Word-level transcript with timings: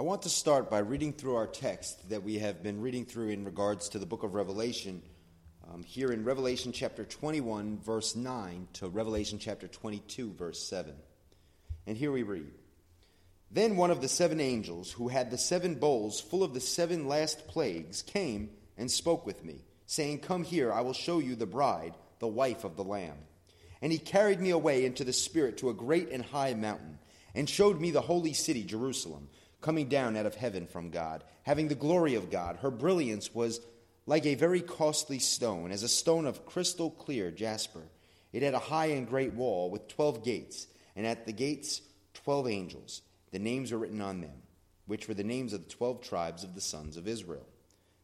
I 0.00 0.02
want 0.02 0.22
to 0.22 0.30
start 0.30 0.70
by 0.70 0.78
reading 0.78 1.12
through 1.12 1.34
our 1.34 1.46
text 1.46 2.08
that 2.08 2.22
we 2.22 2.38
have 2.38 2.62
been 2.62 2.80
reading 2.80 3.04
through 3.04 3.28
in 3.28 3.44
regards 3.44 3.90
to 3.90 3.98
the 3.98 4.06
book 4.06 4.22
of 4.22 4.32
Revelation, 4.32 5.02
um, 5.70 5.82
here 5.82 6.10
in 6.10 6.24
Revelation 6.24 6.72
chapter 6.72 7.04
21, 7.04 7.80
verse 7.80 8.16
9, 8.16 8.68
to 8.72 8.88
Revelation 8.88 9.38
chapter 9.38 9.68
22, 9.68 10.32
verse 10.32 10.66
7. 10.66 10.94
And 11.86 11.98
here 11.98 12.10
we 12.10 12.22
read 12.22 12.50
Then 13.50 13.76
one 13.76 13.90
of 13.90 14.00
the 14.00 14.08
seven 14.08 14.40
angels, 14.40 14.90
who 14.90 15.08
had 15.08 15.30
the 15.30 15.36
seven 15.36 15.74
bowls 15.74 16.18
full 16.18 16.42
of 16.42 16.54
the 16.54 16.62
seven 16.62 17.06
last 17.06 17.46
plagues, 17.46 18.00
came 18.00 18.48
and 18.78 18.90
spoke 18.90 19.26
with 19.26 19.44
me, 19.44 19.66
saying, 19.84 20.20
Come 20.20 20.44
here, 20.44 20.72
I 20.72 20.80
will 20.80 20.94
show 20.94 21.18
you 21.18 21.36
the 21.36 21.44
bride, 21.44 21.92
the 22.20 22.26
wife 22.26 22.64
of 22.64 22.76
the 22.76 22.84
Lamb. 22.84 23.18
And 23.82 23.92
he 23.92 23.98
carried 23.98 24.40
me 24.40 24.48
away 24.48 24.86
into 24.86 25.04
the 25.04 25.12
Spirit 25.12 25.58
to 25.58 25.68
a 25.68 25.74
great 25.74 26.08
and 26.08 26.24
high 26.24 26.54
mountain, 26.54 26.98
and 27.34 27.46
showed 27.46 27.78
me 27.78 27.90
the 27.90 28.00
holy 28.00 28.32
city, 28.32 28.64
Jerusalem, 28.64 29.28
coming 29.60 29.88
down 29.88 30.16
out 30.16 30.26
of 30.26 30.34
heaven 30.34 30.66
from 30.66 30.90
God, 30.90 31.24
having 31.42 31.68
the 31.68 31.74
glory 31.74 32.14
of 32.14 32.30
God. 32.30 32.56
Her 32.56 32.70
brilliance 32.70 33.34
was 33.34 33.60
like 34.06 34.26
a 34.26 34.34
very 34.34 34.60
costly 34.60 35.18
stone, 35.18 35.70
as 35.70 35.82
a 35.82 35.88
stone 35.88 36.26
of 36.26 36.46
crystal 36.46 36.90
clear 36.90 37.30
jasper. 37.30 37.82
It 38.32 38.42
had 38.42 38.54
a 38.54 38.58
high 38.58 38.86
and 38.86 39.08
great 39.08 39.34
wall 39.34 39.70
with 39.70 39.88
twelve 39.88 40.24
gates, 40.24 40.66
and 40.96 41.06
at 41.06 41.26
the 41.26 41.32
gates 41.32 41.82
twelve 42.14 42.48
angels. 42.48 43.02
The 43.32 43.38
names 43.38 43.70
were 43.70 43.78
written 43.78 44.00
on 44.00 44.20
them, 44.20 44.42
which 44.86 45.06
were 45.06 45.14
the 45.14 45.22
names 45.22 45.52
of 45.52 45.62
the 45.64 45.70
twelve 45.70 46.00
tribes 46.00 46.42
of 46.42 46.54
the 46.54 46.60
sons 46.60 46.96
of 46.96 47.06
Israel. 47.06 47.46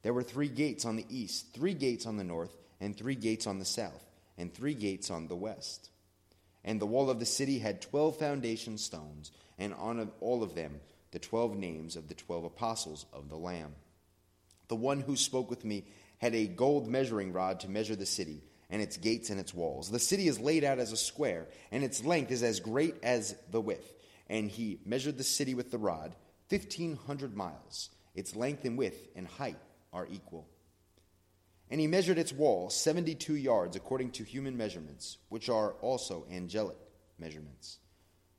There 0.02 0.14
were 0.14 0.22
three 0.22 0.48
gates 0.48 0.84
on 0.84 0.96
the 0.96 1.06
east, 1.08 1.52
three 1.52 1.74
gates 1.74 2.06
on 2.06 2.16
the 2.16 2.24
north, 2.24 2.56
and 2.80 2.96
three 2.96 3.16
gates 3.16 3.46
on 3.46 3.58
the 3.58 3.64
south 3.64 4.04
and 4.38 4.52
three 4.52 4.74
gates 4.74 5.10
on 5.10 5.26
the 5.26 5.34
west. 5.34 5.90
And 6.64 6.80
the 6.80 6.86
wall 6.86 7.10
of 7.10 7.18
the 7.18 7.26
city 7.26 7.58
had 7.58 7.80
twelve 7.80 8.18
foundation 8.18 8.78
stones, 8.78 9.32
and 9.58 9.72
on 9.74 10.10
all 10.20 10.42
of 10.42 10.54
them 10.54 10.80
the 11.16 11.20
twelve 11.20 11.56
names 11.56 11.96
of 11.96 12.08
the 12.08 12.14
twelve 12.14 12.44
apostles 12.44 13.06
of 13.10 13.30
the 13.30 13.38
Lamb. 13.38 13.74
The 14.68 14.76
one 14.76 15.00
who 15.00 15.16
spoke 15.16 15.48
with 15.48 15.64
me 15.64 15.86
had 16.18 16.34
a 16.34 16.46
gold 16.46 16.86
measuring 16.86 17.32
rod 17.32 17.60
to 17.60 17.70
measure 17.70 17.96
the 17.96 18.04
city, 18.04 18.42
and 18.68 18.82
its 18.82 18.98
gates 18.98 19.30
and 19.30 19.40
its 19.40 19.54
walls. 19.54 19.90
The 19.90 19.98
city 19.98 20.28
is 20.28 20.38
laid 20.38 20.62
out 20.62 20.78
as 20.78 20.92
a 20.92 20.96
square, 20.98 21.46
and 21.72 21.82
its 21.82 22.04
length 22.04 22.30
is 22.32 22.42
as 22.42 22.60
great 22.60 22.96
as 23.02 23.34
the 23.50 23.62
width. 23.62 23.94
And 24.28 24.50
he 24.50 24.78
measured 24.84 25.16
the 25.16 25.24
city 25.24 25.54
with 25.54 25.70
the 25.70 25.78
rod, 25.78 26.14
fifteen 26.50 26.98
hundred 27.06 27.34
miles. 27.34 27.88
Its 28.14 28.36
length 28.36 28.66
and 28.66 28.76
width 28.76 29.08
and 29.16 29.26
height 29.26 29.56
are 29.94 30.06
equal. 30.10 30.46
And 31.70 31.80
he 31.80 31.86
measured 31.86 32.18
its 32.18 32.34
wall 32.34 32.68
72 32.68 33.36
yards 33.36 33.74
according 33.74 34.10
to 34.10 34.22
human 34.22 34.58
measurements, 34.58 35.16
which 35.30 35.48
are 35.48 35.76
also 35.80 36.26
angelic 36.30 36.76
measurements. 37.18 37.78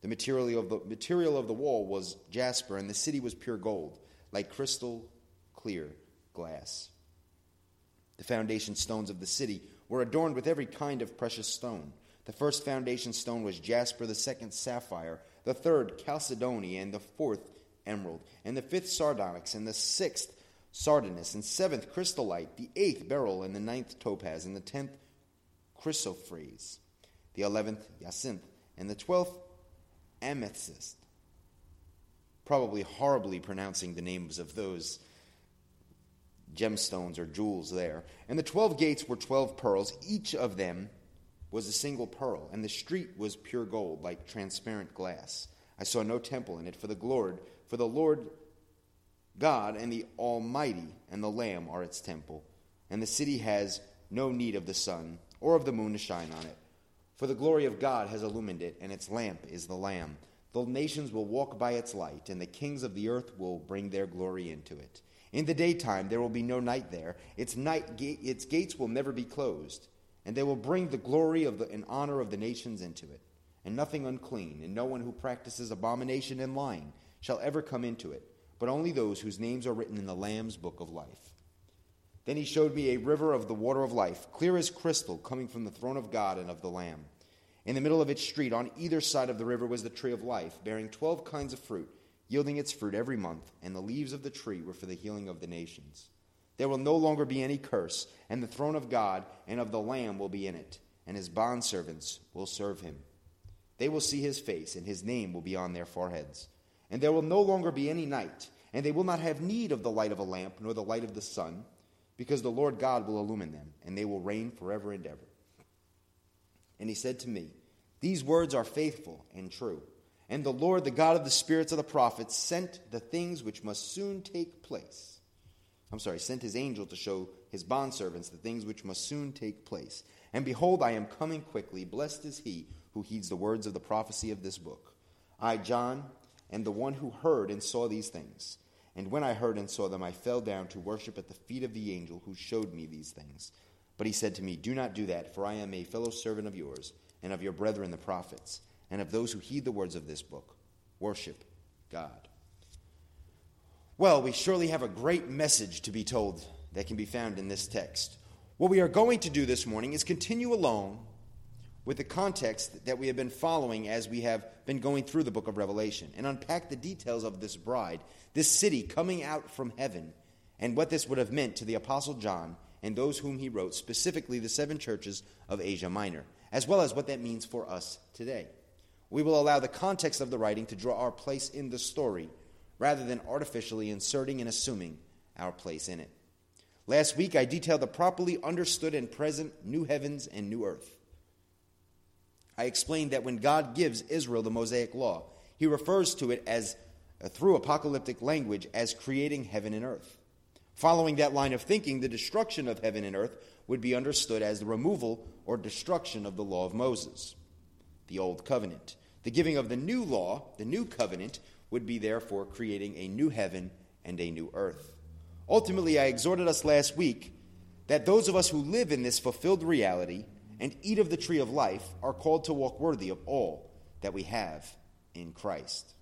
The 0.02 0.08
material 0.08 0.59
of 0.59 0.70
the, 0.70 0.80
material 0.86 1.38
of 1.38 1.48
the 1.48 1.53
wall 1.53 1.86
was 1.86 2.17
jasper, 2.30 2.78
and 2.78 2.90
the 2.90 2.94
city 2.94 3.20
was 3.20 3.34
pure 3.34 3.58
gold, 3.58 4.00
like 4.31 4.53
crystal 4.53 5.09
clear 5.56 5.95
glass. 6.34 6.90
The 8.18 8.23
foundation 8.23 8.75
stones 8.75 9.09
of 9.09 9.20
the 9.20 9.25
city 9.25 9.62
were 9.90 10.02
adorned 10.02 10.36
with 10.36 10.48
every 10.48 10.66
kind 10.66 11.02
of 11.02 11.18
precious 11.18 11.48
stone. 11.48 11.94
The 12.25 12.34
first 12.34 12.66
foundation 12.66 13.14
stone 13.14 13.44
was 13.44 13.59
jasper, 13.59 14.06
the 14.06 14.16
second 14.16 14.53
sapphire, 14.53 15.22
the 15.45 15.53
third 15.53 15.98
chalcedony, 16.03 16.78
and 16.78 16.94
the 16.94 17.00
fourth 17.00 17.52
emerald, 17.86 18.22
and 18.44 18.56
the 18.56 18.62
fifth 18.62 18.90
sardonyx, 18.90 19.56
and 19.56 19.68
the 19.68 19.73
sixth 19.73 20.34
sardonyx, 20.72 21.34
and 21.34 21.44
seventh 21.44 21.92
chrysolite, 21.94 22.58
the 22.58 22.70
eighth 22.75 23.08
beryl, 23.08 23.44
and 23.44 23.56
the 23.56 23.59
ninth 23.59 23.98
topaz, 24.00 24.45
and 24.45 24.56
the 24.56 24.62
tenth 24.62 24.92
chrysoprase, 25.81 26.80
the 27.34 27.44
eleventh 27.44 27.88
jacinth, 28.00 28.44
and 28.78 28.90
the 28.90 28.95
twelfth 28.95 29.38
amethyst. 30.22 30.98
Probably 32.46 32.82
horribly 32.82 33.40
pronouncing 33.40 33.94
the 33.94 34.02
names 34.02 34.40
of 34.40 34.56
those 34.56 35.00
gemstones 36.56 37.20
or 37.20 37.26
jewels 37.26 37.72
there. 37.72 38.03
And 38.30 38.40
the 38.40 38.44
twelve 38.44 38.78
gates 38.80 39.08
were 39.08 39.18
twelve 39.18 39.58
pearls. 39.58 39.94
Each 40.08 40.34
of 40.34 40.58
them 40.58 40.90
was 41.52 41.68
a 41.68 41.74
single 41.74 42.08
pearl, 42.08 42.50
and 42.52 42.64
the 42.64 42.69
street 42.69 43.12
was 43.18 43.36
pure 43.36 43.66
gold, 43.66 44.02
like 44.02 44.28
transparent 44.28 44.94
glass. 44.94 45.47
I 45.80 45.84
saw 45.84 46.03
no 46.03 46.20
temple 46.20 46.59
in 46.59 46.68
it, 46.68 46.75
for 46.75 46.88
the 46.88 46.97
Lord, 47.00 47.40
for 47.68 47.78
the 47.78 47.88
Lord 47.88 48.30
God 49.38 49.75
and 49.78 49.91
the 49.91 50.06
Almighty 50.18 50.96
and 51.12 51.24
the 51.24 51.30
Lamb 51.30 51.70
are 51.70 51.84
its 51.84 52.02
temple, 52.02 52.44
and 52.90 53.02
the 53.02 53.08
city 53.08 53.38
has 53.40 53.80
no 54.09 54.31
need 54.31 54.56
of 54.56 54.66
the 54.66 54.74
sun 54.74 55.20
or 55.40 55.56
of 55.56 55.66
the 55.66 55.72
moon 55.72 55.94
to 55.94 56.00
shine 56.00 56.31
on 56.38 56.46
it. 56.46 56.58
For 57.17 57.28
the 57.28 57.35
glory 57.35 57.66
of 57.66 57.79
God 57.79 58.07
has 58.07 58.23
illumined 58.23 58.61
it, 58.61 58.78
and 58.79 58.91
its 58.91 59.09
lamp 59.09 59.41
is 59.50 59.67
the 59.67 59.75
Lamb. 59.75 60.17
The 60.53 60.63
nations 60.63 61.11
will 61.11 61.25
walk 61.25 61.59
by 61.59 61.73
its 61.73 61.94
light, 61.94 62.29
and 62.29 62.39
the 62.39 62.45
kings 62.45 62.83
of 62.83 62.95
the 62.95 63.09
earth 63.09 63.38
will 63.38 63.59
bring 63.59 63.89
their 63.89 64.07
glory 64.07 64.51
into 64.51 64.78
it. 64.78 65.01
In 65.33 65.45
the 65.45 65.53
daytime 65.53 66.07
there 66.07 66.22
will 66.22 66.29
be 66.29 66.44
no 66.44 66.59
night 66.59 66.91
there. 66.91 67.17
Its, 67.35 67.55
night 67.55 68.00
its 68.00 68.45
gates 68.45 68.78
will 68.78 68.88
never 68.88 69.11
be 69.11 69.25
closed, 69.25 69.88
and 70.25 70.35
they 70.35 70.44
will 70.44 70.55
bring 70.55 70.88
the 70.88 70.97
glory 70.97 71.44
of 71.44 71.57
the, 71.59 71.69
and 71.69 71.83
honor 71.89 72.22
of 72.22 72.31
the 72.31 72.38
nations 72.38 72.81
into 72.81 73.05
it. 73.05 73.22
And 73.66 73.75
nothing 73.75 74.05
unclean, 74.05 74.61
and 74.63 74.73
no 74.73 74.85
one 74.85 75.01
who 75.01 75.11
practices 75.11 75.72
abomination 75.72 76.39
and 76.39 76.55
lying 76.55 76.94
shall 77.19 77.39
ever 77.39 77.61
come 77.61 77.84
into 77.84 78.13
it 78.13 78.31
but 78.59 78.69
only 78.69 78.91
those 78.91 79.19
whose 79.19 79.39
names 79.39 79.67
are 79.67 79.73
written 79.73 79.97
in 79.97 80.05
the 80.05 80.16
Lamb's 80.16 80.57
book 80.57 80.79
of 80.79 80.89
life. 80.89 81.35
Then 82.28 82.38
he 82.38 82.46
showed 82.46 82.76
me 82.76 82.92
a 82.92 82.98
river 82.98 83.34
of 83.34 83.48
the 83.48 83.56
water 83.56 83.82
of 83.82 83.92
life, 83.92 84.28
clear 84.32 84.56
as 84.56 84.70
crystal, 84.70 85.18
coming 85.18 85.48
from 85.48 85.64
the 85.64 85.72
throne 85.72 85.98
of 85.98 86.12
God 86.12 86.38
and 86.38 86.52
of 86.52 86.62
the 86.62 86.70
Lamb. 86.70 87.06
In 87.66 87.74
the 87.74 87.82
middle 87.82 88.04
of 88.04 88.12
its 88.12 88.22
street, 88.22 88.54
on 88.54 88.70
either 88.78 89.02
side 89.02 89.32
of 89.32 89.40
the 89.40 89.46
river, 89.46 89.66
was 89.66 89.82
the 89.82 89.90
tree 89.90 90.12
of 90.12 90.22
life, 90.22 90.64
bearing 90.64 90.90
twelve 90.90 91.26
kinds 91.26 91.54
of 91.54 91.60
fruit, 91.60 91.90
yielding 92.28 92.58
its 92.58 92.72
fruit 92.72 92.94
every 92.94 93.18
month, 93.18 93.52
and 93.64 93.76
the 93.76 93.82
leaves 93.82 94.14
of 94.14 94.22
the 94.22 94.30
tree 94.30 94.62
were 94.62 94.76
for 94.76 94.86
the 94.86 94.94
healing 94.94 95.28
of 95.28 95.40
the 95.40 95.48
nations. 95.48 96.10
There 96.58 96.70
will 96.70 96.78
no 96.78 96.96
longer 96.96 97.26
be 97.26 97.42
any 97.42 97.58
curse, 97.58 98.06
and 98.30 98.44
the 98.44 98.48
throne 98.48 98.76
of 98.76 98.92
God 98.92 99.26
and 99.48 99.59
of 99.59 99.72
the 99.72 99.82
Lamb 99.82 100.20
will 100.20 100.30
be 100.30 100.46
in 100.46 100.54
it, 100.54 100.78
and 101.08 101.18
his 101.18 101.30
bondservants 101.30 102.20
will 102.36 102.46
serve 102.46 102.82
him. 102.82 103.00
They 103.80 103.90
will 103.90 104.00
see 104.00 104.22
his 104.22 104.40
face, 104.40 104.76
and 104.76 104.86
his 104.86 105.04
name 105.04 105.34
will 105.34 105.42
be 105.42 105.56
on 105.56 105.74
their 105.74 105.86
foreheads 105.88 106.50
and 106.90 107.02
there 107.02 107.12
will 107.12 107.22
no 107.22 107.42
longer 107.42 107.72
be 107.72 107.90
any 107.90 108.06
night, 108.06 108.50
and 108.74 108.86
they 108.86 108.92
will 108.92 109.04
not 109.04 109.20
have 109.20 109.42
need 109.42 109.72
of 109.72 109.84
the 109.84 109.92
light 109.92 110.12
of 110.12 110.20
a 110.20 110.24
lamp 110.24 110.56
nor 110.59 110.74
the 110.74 110.84
light 110.84 111.04
of 111.04 111.14
the 111.14 111.22
sun, 111.22 111.66
because 112.17 112.41
the 112.41 112.51
Lord 112.51 112.79
God 112.79 113.07
will 113.07 113.19
illumine 113.19 113.51
them, 113.51 113.73
and 113.85 113.97
they 113.97 114.05
will 114.05 114.19
reign 114.19 114.51
forever 114.51 114.91
and 114.91 115.05
ever. 115.05 115.17
And 116.79 116.89
he 116.89 116.95
said 116.95 117.19
to 117.19 117.29
me, 117.29 117.51
These 118.01 118.23
words 118.23 118.53
are 118.53 118.63
faithful 118.63 119.25
and 119.35 119.51
true. 119.51 119.81
And 120.29 120.44
the 120.44 120.51
Lord, 120.51 120.83
the 120.83 120.91
God 120.91 121.16
of 121.16 121.23
the 121.23 121.29
spirits 121.29 121.72
of 121.72 121.78
the 121.78 121.83
prophets, 121.83 122.35
sent 122.35 122.79
the 122.91 123.00
things 123.00 123.44
which 123.44 123.63
must 123.63 123.94
soon 123.94 124.22
take 124.22 124.61
place. 124.61 125.19
I'm 125.91 126.00
sorry, 126.00 126.19
sent 126.19 126.41
his 126.41 126.55
angel 126.55 126.85
to 126.88 126.95
show 126.97 127.29
his 127.50 127.63
bondservants 127.63 128.29
the 128.29 128.38
things 128.38 128.66
which 128.66 128.84
must 128.84 129.07
soon 129.07 129.31
take 129.31 129.63
place. 129.63 130.03
And 130.34 130.44
behold, 130.44 130.84
I 130.84 130.91
am 130.91 131.05
coming 131.05 131.41
quickly. 131.41 131.85
Blessed 131.85 132.25
is 132.25 132.39
he 132.39 132.67
who 132.94 133.03
heeds 133.03 133.29
the 133.29 133.38
words 133.38 133.67
of 133.67 133.73
the 133.73 133.79
prophecy 133.79 134.31
of 134.31 134.44
this 134.44 134.57
book. 134.57 134.94
I, 135.39 135.55
John, 135.57 136.03
and 136.49 136.66
the 136.66 136.72
one 136.72 136.94
who 136.94 137.11
heard 137.11 137.49
and 137.51 137.63
saw 137.63 137.88
these 137.88 138.09
things. 138.09 138.57
And 138.97 139.12
when 139.12 139.24
I 139.24 139.34
heard 139.34 139.59
and 139.59 139.69
saw 139.69 139.88
them, 139.88 140.02
I 140.02 140.12
fell 140.12 140.41
down 140.41 140.68
to 140.69 140.80
worship 140.80 141.19
at 141.19 141.28
the 141.28 141.35
feet 141.35 141.63
of 141.63 141.74
the 141.74 141.94
angel 141.94 142.22
who 142.25 142.34
showed 142.34 142.74
me 142.74 142.88
these 142.88 143.12
things. 143.12 143.52
But 143.97 144.08
he 144.08 144.13
said 144.13 144.34
to 144.35 144.44
me, 144.44 144.56
Do 144.56 144.74
not 144.74 144.96
do 144.96 145.06
that, 145.06 145.34
for 145.34 145.46
I 145.46 145.53
am 145.53 145.74
a 145.74 145.84
fellow 145.84 146.09
servant 146.09 146.47
of 146.47 146.56
yours, 146.56 146.94
and 147.22 147.31
of 147.31 147.44
your 147.44 147.52
brethren 147.52 147.91
the 147.91 147.97
prophets, 147.97 148.62
and 148.90 149.00
of 149.00 149.12
those 149.12 149.31
who 149.31 149.40
heed 149.40 149.66
the 149.66 149.72
words 149.72 149.96
of 149.96 150.08
this 150.08 150.24
book. 150.24 150.56
Worship 151.00 151.44
God. 151.91 152.28
Well, 154.00 154.22
we 154.22 154.31
surely 154.31 154.68
have 154.69 154.84
a 154.84 154.88
great 154.88 155.29
message 155.29 155.81
to 155.81 155.91
be 155.91 156.03
told 156.03 156.44
that 156.74 156.88
can 156.88 156.96
be 156.96 157.06
found 157.06 157.38
in 157.38 157.47
this 157.47 157.68
text. 157.68 158.18
What 158.58 158.72
we 158.72 158.81
are 158.81 158.88
going 158.88 159.19
to 159.19 159.29
do 159.29 159.46
this 159.46 159.68
morning 159.68 159.94
is 159.94 160.03
continue 160.03 160.53
along 160.53 161.06
with 161.88 161.96
the 161.96 162.03
context 162.03 162.84
that 162.86 162.98
we 162.98 163.08
have 163.08 163.16
been 163.16 163.30
following 163.30 163.88
as 163.88 164.09
we 164.09 164.20
have 164.20 164.46
been 164.66 164.81
going 164.81 165.06
through 165.06 165.24
the 165.24 165.31
book 165.31 165.48
of 165.48 165.56
Revelation 165.56 166.11
and 166.17 166.28
unpack 166.28 166.67
the 166.67 166.76
details 166.76 167.23
of 167.23 167.40
this 167.40 167.56
bride, 167.56 168.02
this 168.34 168.52
city 168.52 168.84
coming 168.84 169.23
out 169.23 169.50
from 169.50 169.72
heaven, 169.78 170.11
and 170.59 170.76
what 170.76 170.90
this 170.90 171.08
would 171.08 171.17
have 171.17 171.32
meant 171.32 171.56
to 171.56 171.64
the 171.64 171.76
Apostle 171.76 172.16
John 172.16 172.58
and 172.84 172.94
those 172.94 173.17
whom 173.17 173.40
he 173.40 173.47
wrote, 173.47 173.73
specifically 173.73 174.40
the 174.40 174.50
seven 174.50 174.79
churches 174.79 175.23
of 175.47 175.61
Asia 175.61 175.90
Minor, 175.90 176.26
as 176.52 176.67
well 176.67 176.82
as 176.82 176.94
what 176.94 177.08
that 177.08 177.22
means 177.22 177.46
for 177.46 177.70
us 177.70 178.00
today. 178.14 178.47
We 179.09 179.23
will 179.23 179.40
allow 179.40 179.59
the 179.59 179.70
context 179.70 180.20
of 180.20 180.29
the 180.29 180.38
writing 180.38 180.66
to 180.66 180.76
draw 180.76 181.00
our 181.00 181.11
place 181.14 181.47
in 181.47 181.70
the 181.70 181.79
story 181.79 182.29
rather 182.79 183.06
than 183.06 183.22
artificially 183.29 183.91
inserting 183.91 184.41
and 184.41 184.50
assuming 184.50 184.97
our 185.38 185.53
place 185.53 185.88
in 185.88 186.02
it. 186.02 186.09
Last 186.85 187.16
week, 187.16 187.38
I 187.38 187.46
detailed 187.46 187.79
the 187.79 187.88
properly 187.88 188.44
understood 188.44 188.94
and 188.94 189.09
present 189.09 189.53
new 189.64 189.85
heavens 189.85 190.28
and 190.28 190.50
new 190.50 190.66
earth. 190.66 190.97
I 192.58 192.66
explained 192.66 193.12
that 193.12 193.24
when 193.24 193.38
God 193.38 193.76
gives 193.76 194.02
Israel 194.04 194.42
the 194.42 194.50
Mosaic 194.50 194.96
law, 194.96 195.26
he 195.58 195.68
refers 195.68 196.16
to 196.16 196.32
it 196.32 196.44
as 196.48 196.76
uh, 197.24 197.30
through 197.30 197.56
apocalyptic 197.56 198.22
language 198.22 198.68
as 198.74 198.94
creating 198.94 199.46
heaven 199.46 199.74
and 199.74 199.84
earth. 199.84 200.18
Following 200.76 201.16
that 201.16 201.34
line 201.34 201.54
of 201.54 201.62
thinking, 201.62 202.00
the 202.00 202.08
destruction 202.08 202.68
of 202.68 202.80
heaven 202.80 203.04
and 203.04 203.16
earth 203.16 203.36
would 203.68 203.82
be 203.82 203.96
understood 203.96 204.42
as 204.42 204.59
the 204.59 204.66
removal 204.66 205.28
or 205.46 205.58
destruction 205.58 206.26
of 206.26 206.36
the 206.36 206.44
law 206.44 206.66
of 206.66 206.74
Moses, 206.74 207.36
the 208.08 208.20
old 208.20 208.46
covenant. 208.46 208.96
The 209.24 209.32
giving 209.32 209.58
of 209.58 209.70
the 209.70 209.76
new 209.76 210.04
law, 210.04 210.50
the 210.58 210.66
new 210.66 210.86
covenant, 210.86 211.40
would 211.72 211.86
be 211.86 211.98
therefore 211.98 212.46
creating 212.46 212.96
a 212.96 213.08
new 213.08 213.30
heaven 213.30 213.72
and 214.06 214.20
a 214.22 214.32
new 214.32 214.52
earth. 214.54 214.94
Ultimately, 215.50 216.00
I 216.00 216.06
exhorted 216.06 216.48
us 216.48 216.64
last 216.64 216.96
week 216.96 217.34
that 217.88 218.06
those 218.06 218.28
of 218.28 218.36
us 218.36 218.50
who 218.50 218.59
live 218.59 218.92
in 218.92 219.04
this 219.04 219.20
fulfilled 219.20 219.64
reality 219.64 220.26
and 220.59 220.76
eat 220.82 221.00
of 221.00 221.09
the 221.09 221.18
tree 221.18 221.40
of 221.40 221.50
life 221.50 221.84
are 222.02 222.14
called 222.14 222.46
to 222.46 222.54
walk 222.54 222.80
worthy 222.80 223.09
of 223.09 223.20
all 223.26 223.72
that 224.02 224.14
we 224.14 224.24
have 224.24 224.66
in 225.14 225.32
Christ. 225.34 225.94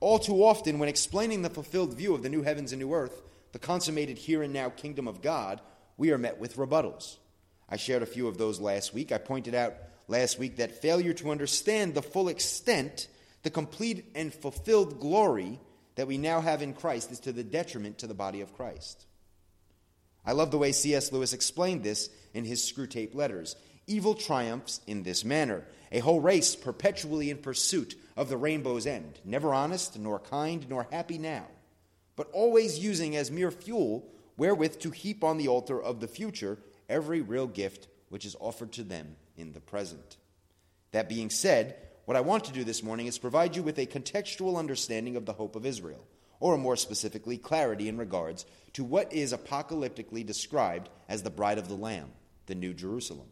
All 0.00 0.18
too 0.18 0.44
often, 0.44 0.78
when 0.78 0.88
explaining 0.88 1.42
the 1.42 1.50
fulfilled 1.50 1.94
view 1.94 2.14
of 2.14 2.22
the 2.22 2.28
new 2.28 2.42
heavens 2.42 2.72
and 2.72 2.80
new 2.80 2.92
earth, 2.92 3.22
the 3.52 3.58
consummated 3.58 4.18
here 4.18 4.42
and 4.42 4.52
now 4.52 4.68
kingdom 4.68 5.08
of 5.08 5.22
God, 5.22 5.60
we 5.96 6.10
are 6.10 6.18
met 6.18 6.38
with 6.38 6.56
rebuttals. 6.56 7.16
I 7.68 7.76
shared 7.76 8.02
a 8.02 8.06
few 8.06 8.28
of 8.28 8.36
those 8.36 8.60
last 8.60 8.92
week. 8.92 9.12
I 9.12 9.18
pointed 9.18 9.54
out 9.54 9.74
last 10.08 10.38
week 10.38 10.56
that 10.56 10.82
failure 10.82 11.14
to 11.14 11.30
understand 11.30 11.94
the 11.94 12.02
full 12.02 12.28
extent, 12.28 13.08
the 13.42 13.50
complete 13.50 14.10
and 14.14 14.34
fulfilled 14.34 15.00
glory 15.00 15.58
that 15.94 16.06
we 16.06 16.18
now 16.18 16.40
have 16.40 16.60
in 16.60 16.74
Christ 16.74 17.10
is 17.10 17.20
to 17.20 17.32
the 17.32 17.44
detriment 17.44 17.98
to 17.98 18.06
the 18.06 18.14
body 18.14 18.40
of 18.40 18.54
Christ. 18.54 19.06
I 20.26 20.32
love 20.32 20.50
the 20.50 20.58
way 20.58 20.72
C.S. 20.72 21.12
Lewis 21.12 21.32
explained 21.32 21.82
this 21.82 22.08
in 22.32 22.44
his 22.44 22.60
Screwtape 22.60 23.14
letters. 23.14 23.56
Evil 23.86 24.14
triumphs 24.14 24.80
in 24.86 25.02
this 25.02 25.24
manner, 25.24 25.64
a 25.92 25.98
whole 25.98 26.20
race 26.20 26.56
perpetually 26.56 27.30
in 27.30 27.38
pursuit 27.38 27.94
of 28.16 28.28
the 28.28 28.36
rainbow's 28.36 28.86
end, 28.86 29.20
never 29.24 29.52
honest, 29.52 29.98
nor 29.98 30.18
kind, 30.18 30.68
nor 30.68 30.86
happy 30.90 31.18
now, 31.18 31.46
but 32.16 32.30
always 32.32 32.78
using 32.78 33.14
as 33.16 33.30
mere 33.30 33.50
fuel 33.50 34.08
wherewith 34.36 34.78
to 34.80 34.90
heap 34.90 35.22
on 35.22 35.36
the 35.36 35.48
altar 35.48 35.80
of 35.80 36.00
the 36.00 36.08
future 36.08 36.58
every 36.88 37.20
real 37.20 37.46
gift 37.46 37.88
which 38.08 38.24
is 38.24 38.36
offered 38.40 38.72
to 38.72 38.82
them 38.82 39.16
in 39.36 39.52
the 39.52 39.60
present. 39.60 40.16
That 40.92 41.08
being 41.08 41.30
said, 41.30 41.76
what 42.04 42.16
I 42.16 42.20
want 42.20 42.44
to 42.44 42.52
do 42.52 42.64
this 42.64 42.82
morning 42.82 43.06
is 43.06 43.18
provide 43.18 43.56
you 43.56 43.62
with 43.62 43.78
a 43.78 43.86
contextual 43.86 44.58
understanding 44.58 45.16
of 45.16 45.26
the 45.26 45.32
hope 45.32 45.56
of 45.56 45.66
Israel, 45.66 46.06
or 46.40 46.58
more 46.58 46.76
specifically, 46.76 47.38
clarity 47.38 47.88
in 47.88 47.96
regards 47.96 48.44
to 48.74 48.84
what 48.84 49.12
is 49.12 49.32
apocalyptically 49.32 50.24
described 50.24 50.88
as 51.08 51.22
the 51.22 51.30
bride 51.30 51.58
of 51.58 51.68
the 51.68 51.74
Lamb, 51.74 52.10
the 52.46 52.54
New 52.54 52.74
Jerusalem. 52.74 53.28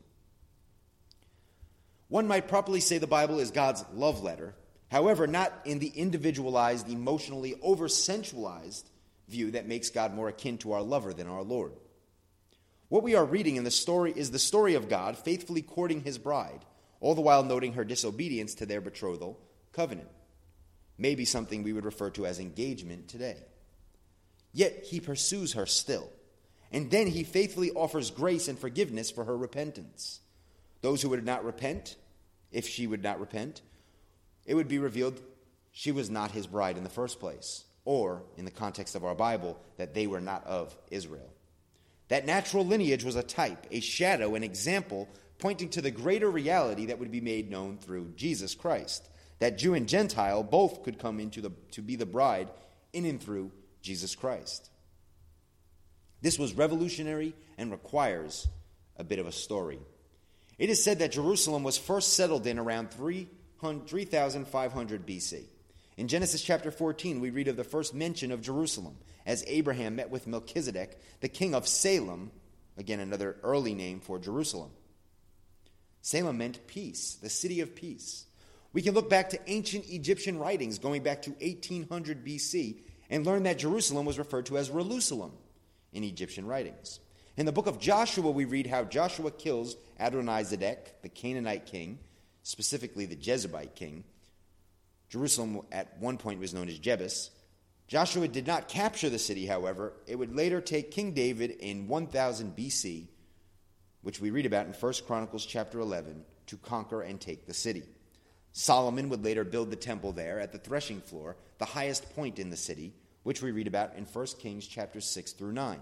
One 2.08 2.28
might 2.28 2.48
properly 2.48 2.80
say 2.80 2.98
the 2.98 3.06
Bible 3.06 3.38
is 3.38 3.50
God's 3.50 3.84
love 3.94 4.22
letter, 4.22 4.54
however, 4.90 5.26
not 5.26 5.52
in 5.64 5.78
the 5.78 5.88
individualized, 5.88 6.88
emotionally 6.88 7.54
over 7.62 7.88
sensualized 7.88 8.90
view 9.28 9.52
that 9.52 9.66
makes 9.66 9.90
God 9.90 10.14
more 10.14 10.28
akin 10.28 10.58
to 10.58 10.72
our 10.72 10.82
lover 10.82 11.12
than 11.14 11.26
our 11.26 11.42
Lord. 11.42 11.72
What 12.88 13.02
we 13.02 13.14
are 13.14 13.24
reading 13.24 13.56
in 13.56 13.64
the 13.64 13.70
story 13.70 14.12
is 14.14 14.30
the 14.30 14.38
story 14.38 14.74
of 14.74 14.90
God 14.90 15.16
faithfully 15.16 15.62
courting 15.62 16.02
his 16.02 16.18
bride, 16.18 16.64
all 17.00 17.14
the 17.14 17.22
while 17.22 17.42
noting 17.42 17.72
her 17.72 17.84
disobedience 17.84 18.54
to 18.56 18.66
their 18.66 18.82
betrothal 18.82 19.40
covenant. 19.72 20.08
Maybe 20.98 21.24
something 21.24 21.62
we 21.62 21.72
would 21.72 21.84
refer 21.84 22.10
to 22.10 22.26
as 22.26 22.38
engagement 22.38 23.08
today. 23.08 23.38
Yet 24.52 24.84
he 24.84 25.00
pursues 25.00 25.54
her 25.54 25.66
still, 25.66 26.10
and 26.70 26.90
then 26.90 27.06
he 27.06 27.24
faithfully 27.24 27.70
offers 27.70 28.10
grace 28.10 28.48
and 28.48 28.58
forgiveness 28.58 29.10
for 29.10 29.24
her 29.24 29.36
repentance. 29.36 30.20
Those 30.82 31.00
who 31.00 31.08
would 31.10 31.24
not 31.24 31.44
repent, 31.44 31.96
if 32.50 32.68
she 32.68 32.86
would 32.86 33.02
not 33.02 33.20
repent, 33.20 33.62
it 34.44 34.54
would 34.54 34.68
be 34.68 34.78
revealed 34.78 35.20
she 35.70 35.92
was 35.92 36.10
not 36.10 36.32
his 36.32 36.46
bride 36.46 36.76
in 36.76 36.84
the 36.84 36.90
first 36.90 37.18
place, 37.18 37.64
or, 37.84 38.22
in 38.36 38.44
the 38.44 38.50
context 38.50 38.94
of 38.94 39.04
our 39.04 39.14
Bible, 39.14 39.58
that 39.78 39.94
they 39.94 40.06
were 40.06 40.20
not 40.20 40.46
of 40.46 40.76
Israel. 40.90 41.32
That 42.08 42.26
natural 42.26 42.66
lineage 42.66 43.04
was 43.04 43.16
a 43.16 43.22
type, 43.22 43.66
a 43.70 43.80
shadow, 43.80 44.34
an 44.34 44.44
example 44.44 45.08
pointing 45.38 45.70
to 45.70 45.80
the 45.80 45.90
greater 45.90 46.30
reality 46.30 46.86
that 46.86 46.98
would 46.98 47.10
be 47.10 47.22
made 47.22 47.50
known 47.50 47.78
through 47.78 48.12
Jesus 48.16 48.54
Christ. 48.54 49.08
That 49.42 49.58
Jew 49.58 49.74
and 49.74 49.86
Gentile 49.88 50.44
both 50.44 50.84
could 50.84 51.00
come 51.00 51.18
into 51.18 51.40
the, 51.40 51.50
to 51.72 51.82
be 51.82 51.96
the 51.96 52.06
bride 52.06 52.48
in 52.92 53.04
and 53.04 53.20
through 53.20 53.50
Jesus 53.80 54.14
Christ. 54.14 54.70
This 56.20 56.38
was 56.38 56.54
revolutionary 56.54 57.34
and 57.58 57.72
requires 57.72 58.46
a 58.96 59.02
bit 59.02 59.18
of 59.18 59.26
a 59.26 59.32
story. 59.32 59.80
It 60.60 60.70
is 60.70 60.80
said 60.80 61.00
that 61.00 61.10
Jerusalem 61.10 61.64
was 61.64 61.76
first 61.76 62.14
settled 62.14 62.46
in 62.46 62.56
around 62.56 62.92
3500 62.92 65.04
BC. 65.04 65.42
In 65.96 66.06
Genesis 66.06 66.40
chapter 66.40 66.70
14, 66.70 67.18
we 67.18 67.30
read 67.30 67.48
of 67.48 67.56
the 67.56 67.64
first 67.64 67.96
mention 67.96 68.30
of 68.30 68.42
Jerusalem 68.42 68.96
as 69.26 69.42
Abraham 69.48 69.96
met 69.96 70.08
with 70.08 70.28
Melchizedek, 70.28 71.00
the 71.18 71.28
king 71.28 71.52
of 71.52 71.66
Salem, 71.66 72.30
again, 72.76 73.00
another 73.00 73.38
early 73.42 73.74
name 73.74 73.98
for 73.98 74.20
Jerusalem. 74.20 74.70
Salem 76.00 76.38
meant 76.38 76.64
peace, 76.68 77.18
the 77.20 77.28
city 77.28 77.58
of 77.58 77.74
peace. 77.74 78.26
We 78.72 78.82
can 78.82 78.94
look 78.94 79.10
back 79.10 79.30
to 79.30 79.40
ancient 79.46 79.88
Egyptian 79.88 80.38
writings 80.38 80.78
going 80.78 81.02
back 81.02 81.22
to 81.22 81.30
1800 81.30 82.24
BC 82.24 82.78
and 83.10 83.26
learn 83.26 83.42
that 83.42 83.58
Jerusalem 83.58 84.06
was 84.06 84.18
referred 84.18 84.46
to 84.46 84.56
as 84.56 84.70
Relusalem 84.70 85.32
in 85.92 86.04
Egyptian 86.04 86.46
writings. 86.46 87.00
In 87.36 87.46
the 87.46 87.52
book 87.52 87.66
of 87.66 87.78
Joshua, 87.78 88.30
we 88.30 88.44
read 88.44 88.66
how 88.66 88.84
Joshua 88.84 89.30
kills 89.30 89.76
Adonizedek, 90.00 91.02
the 91.02 91.08
Canaanite 91.08 91.66
king, 91.66 91.98
specifically 92.42 93.06
the 93.06 93.16
Jebusite 93.16 93.74
king. 93.74 94.04
Jerusalem 95.08 95.60
at 95.70 95.98
one 95.98 96.16
point 96.16 96.40
was 96.40 96.54
known 96.54 96.68
as 96.68 96.78
Jebus. 96.78 97.30
Joshua 97.88 98.26
did 98.26 98.46
not 98.46 98.68
capture 98.68 99.10
the 99.10 99.18
city, 99.18 99.44
however. 99.44 99.92
It 100.06 100.16
would 100.16 100.34
later 100.34 100.62
take 100.62 100.90
King 100.90 101.12
David 101.12 101.50
in 101.50 101.88
1000 101.88 102.56
BC, 102.56 103.08
which 104.00 104.20
we 104.20 104.30
read 104.30 104.46
about 104.46 104.66
in 104.66 104.72
1 104.72 104.92
Chronicles 105.06 105.44
chapter 105.44 105.78
11, 105.80 106.24
to 106.46 106.56
conquer 106.56 107.02
and 107.02 107.20
take 107.20 107.46
the 107.46 107.52
city. 107.52 107.84
Solomon 108.52 109.08
would 109.08 109.24
later 109.24 109.44
build 109.44 109.70
the 109.70 109.76
temple 109.76 110.12
there 110.12 110.38
at 110.38 110.52
the 110.52 110.58
threshing 110.58 111.00
floor, 111.00 111.36
the 111.58 111.64
highest 111.64 112.14
point 112.14 112.38
in 112.38 112.50
the 112.50 112.56
city, 112.56 112.92
which 113.22 113.42
we 113.42 113.50
read 113.50 113.66
about 113.66 113.94
in 113.96 114.04
1 114.04 114.26
Kings 114.38 114.66
chapter 114.66 115.00
6 115.00 115.32
through 115.32 115.52
9. 115.52 115.80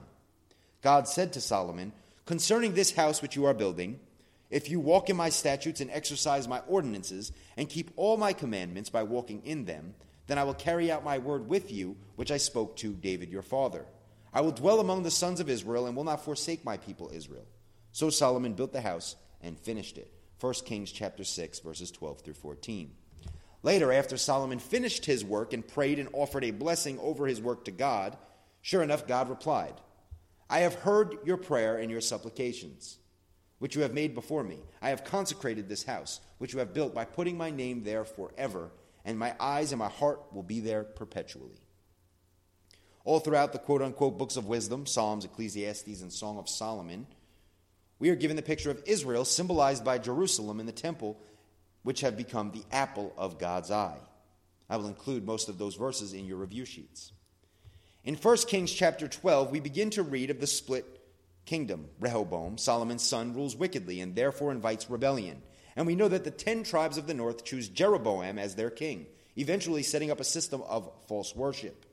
God 0.83 1.09
said 1.09 1.33
to 1.33 1.41
Solomon, 1.41 1.93
Concerning 2.27 2.75
this 2.75 2.93
house 2.93 3.23
which 3.23 3.35
you 3.35 3.45
are 3.47 3.55
building, 3.55 3.99
if 4.51 4.69
you 4.69 4.81
walk 4.81 5.11
in 5.11 5.17
my 5.17 5.29
statutes 5.29 5.81
and 5.81 5.91
exercise 5.91 6.47
my 6.47 6.61
ordinances, 6.69 7.33
and 7.57 7.69
keep 7.69 7.91
all 7.97 8.17
my 8.17 8.33
commandments 8.33 8.91
by 8.91 9.03
walking 9.03 9.43
in 9.45 9.65
them, 9.65 9.95
then 10.27 10.39
I 10.39 10.45
will 10.45 10.55
carry 10.55 10.93
out 10.93 11.05
my 11.05 11.19
word 11.19 11.49
with 11.49 11.73
you, 11.73 11.97
which 12.17 12.31
I 12.31 12.37
spoke 12.37 12.77
to 12.77 12.93
David 12.93 13.31
your 13.31 13.43
father. 13.43 13.85
I 14.33 14.43
will 14.43 14.53
dwell 14.53 14.79
among 14.79 15.03
the 15.03 15.11
sons 15.11 15.41
of 15.41 15.49
Israel, 15.49 15.87
and 15.87 15.97
will 15.97 16.05
not 16.05 16.25
forsake 16.25 16.65
my 16.65 16.77
people 16.77 17.11
Israel. 17.13 17.47
So 17.93 18.11
Solomon 18.11 18.55
built 18.55 18.73
the 18.73 18.81
house 18.81 19.17
and 19.41 19.59
finished 19.59 19.99
it. 19.99 20.13
1 20.41 20.55
Kings 20.65 20.91
chapter 20.91 21.25
6, 21.25 21.61
verses 21.61 21.91
12 21.91 22.23
through 22.23 22.35
14. 22.35 22.93
Later, 23.63 23.93
after 23.93 24.17
Solomon 24.17 24.59
finished 24.59 25.05
his 25.05 25.25
work 25.25 25.53
and 25.53 25.67
prayed 25.67 25.99
and 25.99 26.09
offered 26.13 26.45
a 26.45 26.51
blessing 26.51 26.99
over 27.01 27.27
his 27.27 27.41
work 27.41 27.65
to 27.67 27.71
God, 27.71 28.17
sure 28.63 28.83
enough, 28.83 29.07
God 29.07 29.29
replied, 29.29 29.75
I 30.49 30.61
have 30.61 30.75
heard 30.75 31.19
your 31.25 31.37
prayer 31.37 31.77
and 31.77 31.91
your 31.91 32.01
supplications, 32.01 32.99
which 33.59 33.77
you 33.77 33.83
have 33.83 33.93
made 33.93 34.15
before 34.15 34.43
me. 34.43 34.59
I 34.81 34.89
have 34.89 35.05
consecrated 35.05 35.69
this 35.69 35.85
house, 35.85 36.21
which 36.39 36.55
you 36.55 36.59
have 36.59 36.75
built 36.75 36.95
by 36.95 37.05
putting 37.05 37.37
my 37.37 37.51
name 37.51 37.85
there 37.85 38.05
forever 38.05 38.71
and 39.05 39.19
my 39.19 39.35
eyes 39.41 39.73
and 39.73 39.79
my 39.79 39.89
heart 39.89 40.21
will 40.33 40.43
be 40.43 40.61
there 40.61 40.85
perpetually. 40.85 41.61
All 43.05 43.21
throughout 43.21 43.53
the 43.53 43.59
quote 43.59 43.83
unquote 43.83 44.19
books 44.19 44.37
of 44.37 44.47
wisdom, 44.47 44.87
Psalms, 44.87 45.25
Ecclesiastes, 45.25 46.03
and 46.03 46.13
Song 46.13 46.39
of 46.39 46.49
Solomon, 46.49 47.07
we 48.01 48.09
are 48.09 48.17
given 48.17 48.35
the 48.35 48.43
picture 48.43 48.71
of 48.71 48.83
Israel 48.87 49.25
symbolized 49.25 49.85
by 49.85 49.99
Jerusalem 49.99 50.59
and 50.59 50.69
the 50.69 50.73
temple, 50.73 51.21
which 51.83 52.01
have 52.01 52.17
become 52.17 52.51
the 52.51 52.65
apple 52.73 53.13
of 53.17 53.39
God's 53.39 53.71
eye. 53.71 53.99
I 54.69 54.79
will 54.79 54.89
include 54.89 55.25
most 55.25 55.49
of 55.49 55.59
those 55.59 55.77
verses 55.77 56.15
in 56.15 56.25
your 56.25 56.39
review 56.39 56.65
sheets. 56.65 57.13
In 58.03 58.15
1 58.15 58.37
Kings 58.49 58.73
chapter 58.73 59.07
12, 59.07 59.51
we 59.51 59.61
begin 59.61 59.91
to 59.91 60.03
read 60.03 60.31
of 60.31 60.41
the 60.41 60.47
split 60.47 60.87
kingdom. 61.45 61.89
Rehoboam, 62.01 62.57
Solomon's 62.57 63.03
son, 63.03 63.35
rules 63.35 63.55
wickedly 63.55 64.01
and 64.01 64.15
therefore 64.15 64.51
invites 64.51 64.89
rebellion. 64.89 65.43
And 65.77 65.87
we 65.87 65.95
know 65.95 66.09
that 66.09 66.25
the 66.25 66.31
ten 66.31 66.63
tribes 66.63 66.97
of 66.97 67.07
the 67.07 67.15
north 67.15 67.45
choose 67.45 67.69
Jeroboam 67.69 68.39
as 68.39 68.55
their 68.55 68.71
king, 68.71 69.07
eventually 69.37 69.83
setting 69.83 70.11
up 70.11 70.21
a 70.21 70.25
system 70.25 70.63
of 70.63 70.91
false 71.07 71.37
worship, 71.37 71.85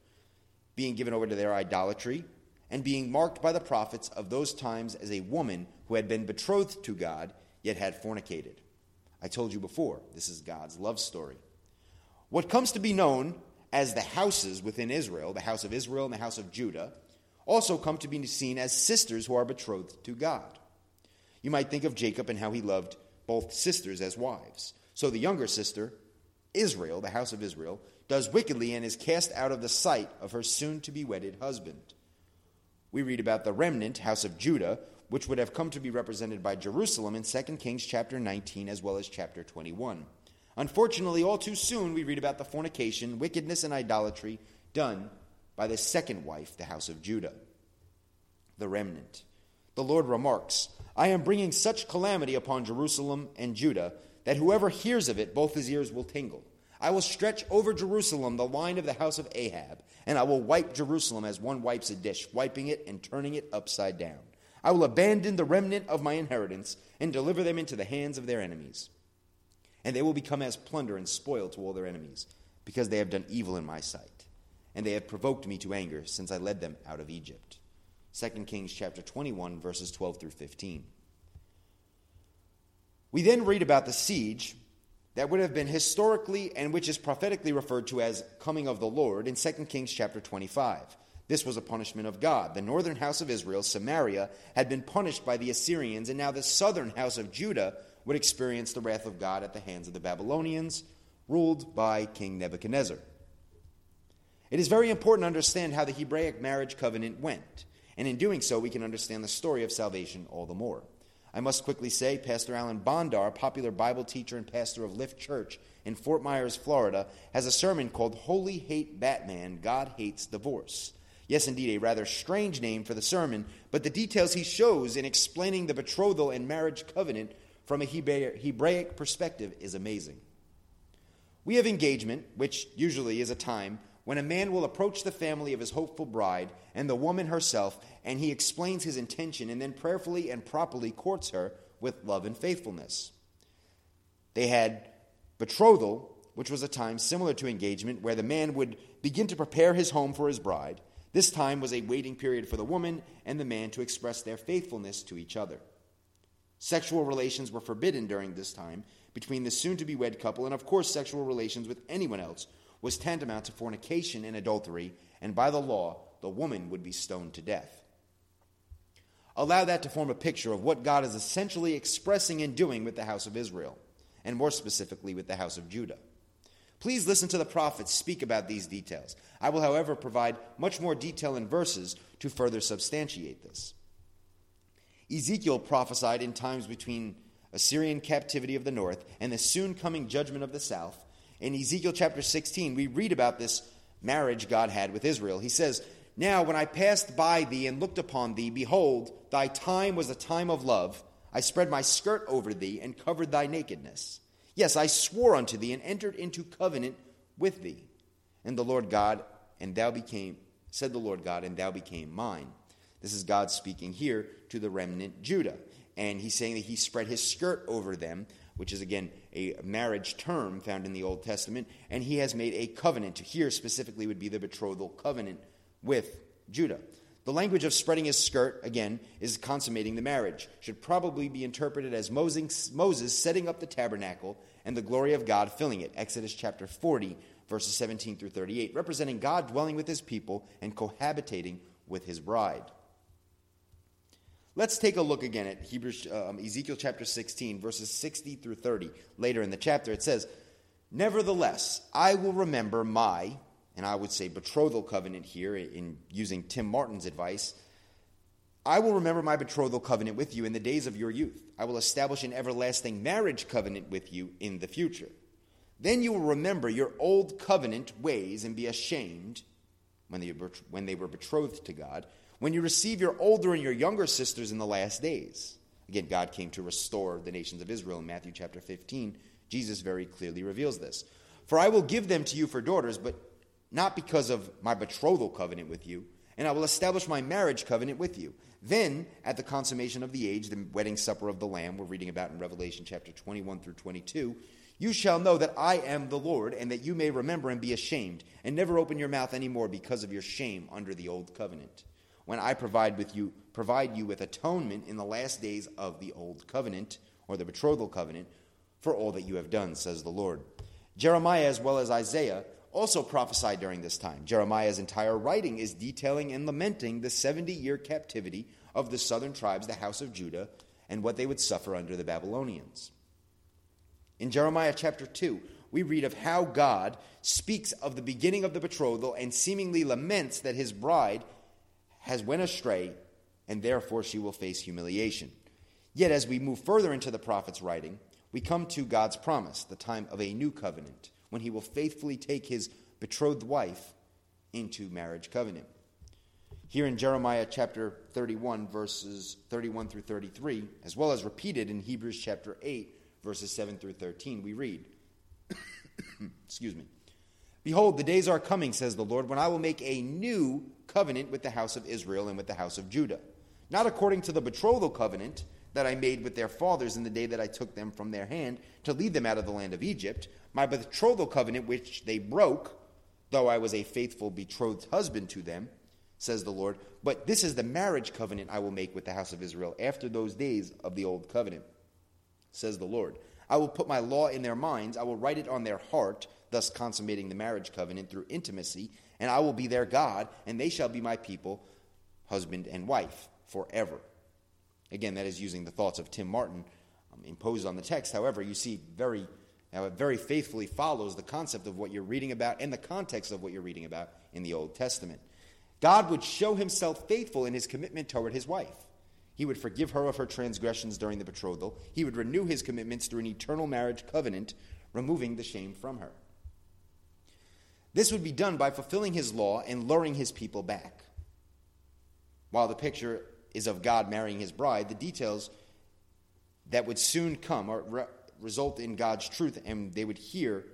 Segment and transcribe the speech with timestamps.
[0.75, 2.23] being given over to their idolatry,
[2.69, 6.25] and being marked by the prophets of those times as a woman who had been
[6.25, 8.55] betrothed to God, yet had fornicated.
[9.21, 11.37] I told you before, this is God's love story.
[12.29, 13.35] What comes to be known
[13.73, 16.93] as the houses within Israel, the house of Israel and the house of Judah,
[17.45, 20.59] also come to be seen as sisters who are betrothed to God.
[21.41, 24.73] You might think of Jacob and how he loved both sisters as wives.
[24.93, 25.93] So the younger sister,
[26.53, 30.31] Israel, the house of Israel, does wickedly and is cast out of the sight of
[30.31, 31.93] her soon to be wedded husband.
[32.91, 34.79] We read about the remnant, house of Judah,
[35.09, 38.83] which would have come to be represented by Jerusalem in 2 Kings chapter 19 as
[38.83, 40.05] well as chapter 21.
[40.57, 44.39] Unfortunately, all too soon, we read about the fornication, wickedness, and idolatry
[44.73, 45.09] done
[45.55, 47.33] by the second wife, the house of Judah,
[48.57, 49.23] the remnant.
[49.75, 55.09] The Lord remarks, I am bringing such calamity upon Jerusalem and Judah that whoever hears
[55.09, 56.43] of it, both his ears will tingle.
[56.81, 60.41] I will stretch over Jerusalem the line of the house of Ahab, and I will
[60.41, 64.19] wipe Jerusalem as one wipes a dish, wiping it and turning it upside down.
[64.67, 68.25] I will abandon the remnant of my inheritance and deliver them into the hands of
[68.25, 68.89] their enemies.
[69.85, 72.25] And they will become as plunder and spoil to all their enemies,
[72.65, 74.25] because they have done evil in my sight,
[74.75, 77.59] and they have provoked me to anger since I led them out of Egypt.
[78.13, 80.83] 2 Kings chapter 21 verses 12 through 15.
[83.13, 84.57] We then read about the siege
[85.15, 88.85] that would have been historically and which is prophetically referred to as coming of the
[88.85, 90.97] Lord in 2 Kings chapter 25.
[91.27, 92.53] This was a punishment of God.
[92.53, 96.43] The northern house of Israel, Samaria, had been punished by the Assyrians, and now the
[96.43, 99.99] southern house of Judah would experience the wrath of God at the hands of the
[99.99, 100.83] Babylonians,
[101.27, 102.97] ruled by King Nebuchadnezzar.
[104.49, 107.65] It is very important to understand how the Hebraic marriage covenant went,
[107.97, 110.83] and in doing so, we can understand the story of salvation all the more.
[111.33, 115.59] I must quickly say, Pastor Alan Bondar, popular Bible teacher and pastor of Lift Church
[115.83, 120.93] in Fort Myers, Florida, has a sermon called Holy Hate Batman God Hates Divorce.
[121.27, 125.03] Yes, indeed, a rather strange name for the sermon, but the details he shows in
[125.03, 127.33] explaining the betrothal and marriage covenant
[127.65, 130.21] from a Hebraic perspective is amazing.
[131.43, 135.51] We have engagement, which usually is a time when a man will approach the family
[135.51, 139.73] of his hopeful bride and the woman herself, and he explains his intention and then
[139.73, 143.11] prayerfully and properly courts her with love and faithfulness.
[144.33, 144.87] They had
[145.39, 149.73] betrothal, which was a time similar to engagement, where the man would begin to prepare
[149.73, 150.79] his home for his bride.
[151.17, 154.37] This time was a waiting period for the woman and the man to express their
[154.37, 155.57] faithfulness to each other.
[156.59, 158.83] Sexual relations were forbidden during this time
[159.15, 162.45] between the soon to be wed couple, and of course, sexual relations with anyone else
[162.83, 167.33] was tantamount to fornication and adultery, and by the law, the woman would be stoned
[167.33, 167.81] to death.
[169.35, 172.95] Allow that to form a picture of what God is essentially expressing and doing with
[172.95, 173.79] the house of Israel,
[174.23, 175.97] and more specifically with the house of Judah.
[176.79, 179.15] Please listen to the prophets speak about these details.
[179.41, 183.73] I will, however, provide much more detail in verses to further substantiate this.
[185.11, 187.15] Ezekiel prophesied in times between
[187.53, 190.97] Assyrian captivity of the north and the soon coming judgment of the south
[191.39, 193.61] in Ezekiel chapter 16, we read about this
[194.01, 195.39] marriage God had with Israel.
[195.39, 199.95] He says, Now when I passed by thee and looked upon thee, behold, thy time
[199.95, 201.03] was a time of love.
[201.31, 204.19] I spread my skirt over thee and covered thy nakedness.
[204.57, 206.97] Yes, I swore unto thee and entered into covenant
[207.37, 207.85] with thee.
[208.43, 209.23] And the Lord God,
[209.61, 210.35] and thou became,
[210.71, 212.47] said the Lord God, and thou became mine.
[213.01, 215.55] This is God speaking here to the remnant Judah.
[215.95, 220.17] And he's saying that he spread his skirt over them which is again a marriage
[220.17, 223.19] term found in the Old Testament, and he has made a covenant.
[223.19, 225.39] Here specifically would be the betrothal covenant
[225.81, 226.19] with
[226.51, 226.79] Judah.
[227.23, 230.47] The language of spreading his skirt, again, is consummating the marriage.
[230.59, 234.37] Should probably be interpreted as Moses setting up the tabernacle
[234.67, 235.93] and the glory of God filling it.
[235.95, 241.59] Exodus chapter 40, verses 17 through 38, representing God dwelling with his people and cohabitating
[241.87, 242.65] with his bride.
[244.55, 248.91] Let's take a look again at Hebrews, um, Ezekiel chapter 16, verses 60 through 30.
[249.17, 250.27] Later in the chapter, it says,
[250.91, 253.37] Nevertheless, I will remember my,
[253.77, 257.53] and I would say betrothal covenant here, in using Tim Martin's advice.
[258.67, 261.41] I will remember my betrothal covenant with you in the days of your youth.
[261.57, 265.09] I will establish an everlasting marriage covenant with you in the future.
[265.79, 269.43] Then you will remember your old covenant ways and be ashamed
[270.09, 270.33] when they,
[270.69, 272.05] when they were betrothed to God
[272.39, 275.57] when you receive your older and your younger sisters in the last days.
[275.89, 279.17] Again, God came to restore the nations of Israel in Matthew chapter 15.
[279.49, 281.05] Jesus very clearly reveals this.
[281.45, 283.15] For I will give them to you for daughters, but
[283.71, 286.05] not because of my betrothal covenant with you,
[286.37, 288.33] and I will establish my marriage covenant with you.
[288.61, 292.09] Then, at the consummation of the age, the wedding supper of the Lamb, we're reading
[292.09, 294.35] about in Revelation chapter 21 through 22,
[294.79, 297.73] you shall know that I am the Lord, and that you may remember and be
[297.73, 301.33] ashamed, and never open your mouth any more because of your shame under the old
[301.33, 301.83] covenant
[302.27, 306.11] when I provide with you provide you with atonement in the last days of the
[306.11, 308.27] old covenant or the betrothal covenant
[308.81, 310.41] for all that you have done, says the Lord.
[310.97, 312.43] Jeremiah as well as Isaiah
[312.77, 314.21] also prophesied during this time.
[314.23, 319.65] Jeremiah's entire writing is detailing and lamenting the 70 year captivity of the southern tribes,
[319.65, 320.47] the house of Judah,
[320.87, 322.91] and what they would suffer under the Babylonians.
[324.19, 325.41] In Jeremiah chapter 2,
[325.71, 330.41] we read of how God speaks of the beginning of the betrothal and seemingly laments
[330.41, 331.23] that his bride
[332.01, 332.93] has went astray,
[333.47, 335.31] and therefore she will face humiliation.
[335.95, 337.97] Yet, as we move further into the prophet's writing,
[338.31, 342.17] we come to God's promise, the time of a new covenant, when he will faithfully
[342.17, 342.69] take his
[342.99, 343.93] betrothed wife
[344.53, 345.67] into marriage covenant.
[346.69, 352.19] Here in Jeremiah chapter 31, verses 31 through 33, as well as repeated in Hebrews
[352.19, 352.93] chapter 8,
[353.23, 354.83] verses 7 through 13, we read,
[356.45, 356.83] Excuse me.
[357.63, 361.31] Behold, the days are coming, says the Lord, when I will make a new covenant
[361.31, 363.19] with the house of Israel and with the house of Judah.
[363.69, 365.43] Not according to the betrothal covenant
[365.77, 368.25] that I made with their fathers in the day that I took them from their
[368.25, 372.17] hand to lead them out of the land of Egypt, my betrothal covenant which they
[372.17, 372.75] broke,
[373.29, 375.69] though I was a faithful betrothed husband to them,
[376.17, 376.79] says the Lord.
[377.03, 380.09] But this is the marriage covenant I will make with the house of Israel after
[380.09, 381.63] those days of the old covenant,
[382.51, 383.19] says the Lord.
[383.47, 386.25] I will put my law in their minds, I will write it on their heart
[386.49, 390.69] thus consummating the marriage covenant through intimacy, and I will be their God, and they
[390.69, 391.63] shall be my people,
[392.25, 393.99] husband and wife, forever.
[394.91, 396.63] Again, that is using the thoughts of Tim Martin
[397.13, 398.13] um, imposed on the text.
[398.13, 399.27] However, you see very
[399.73, 403.31] how it very faithfully follows the concept of what you're reading about and the context
[403.31, 405.19] of what you're reading about in the Old Testament.
[405.81, 408.73] God would show himself faithful in his commitment toward his wife.
[409.35, 411.77] He would forgive her of her transgressions during the betrothal.
[411.91, 414.55] He would renew his commitments through an eternal marriage covenant,
[414.93, 416.11] removing the shame from her.
[417.93, 421.03] This would be done by fulfilling his law and luring his people back.
[422.49, 423.21] While the picture
[423.53, 425.49] is of God marrying his bride, the details
[426.69, 428.03] that would soon come or re-
[428.41, 430.65] result in God's truth, and they would hear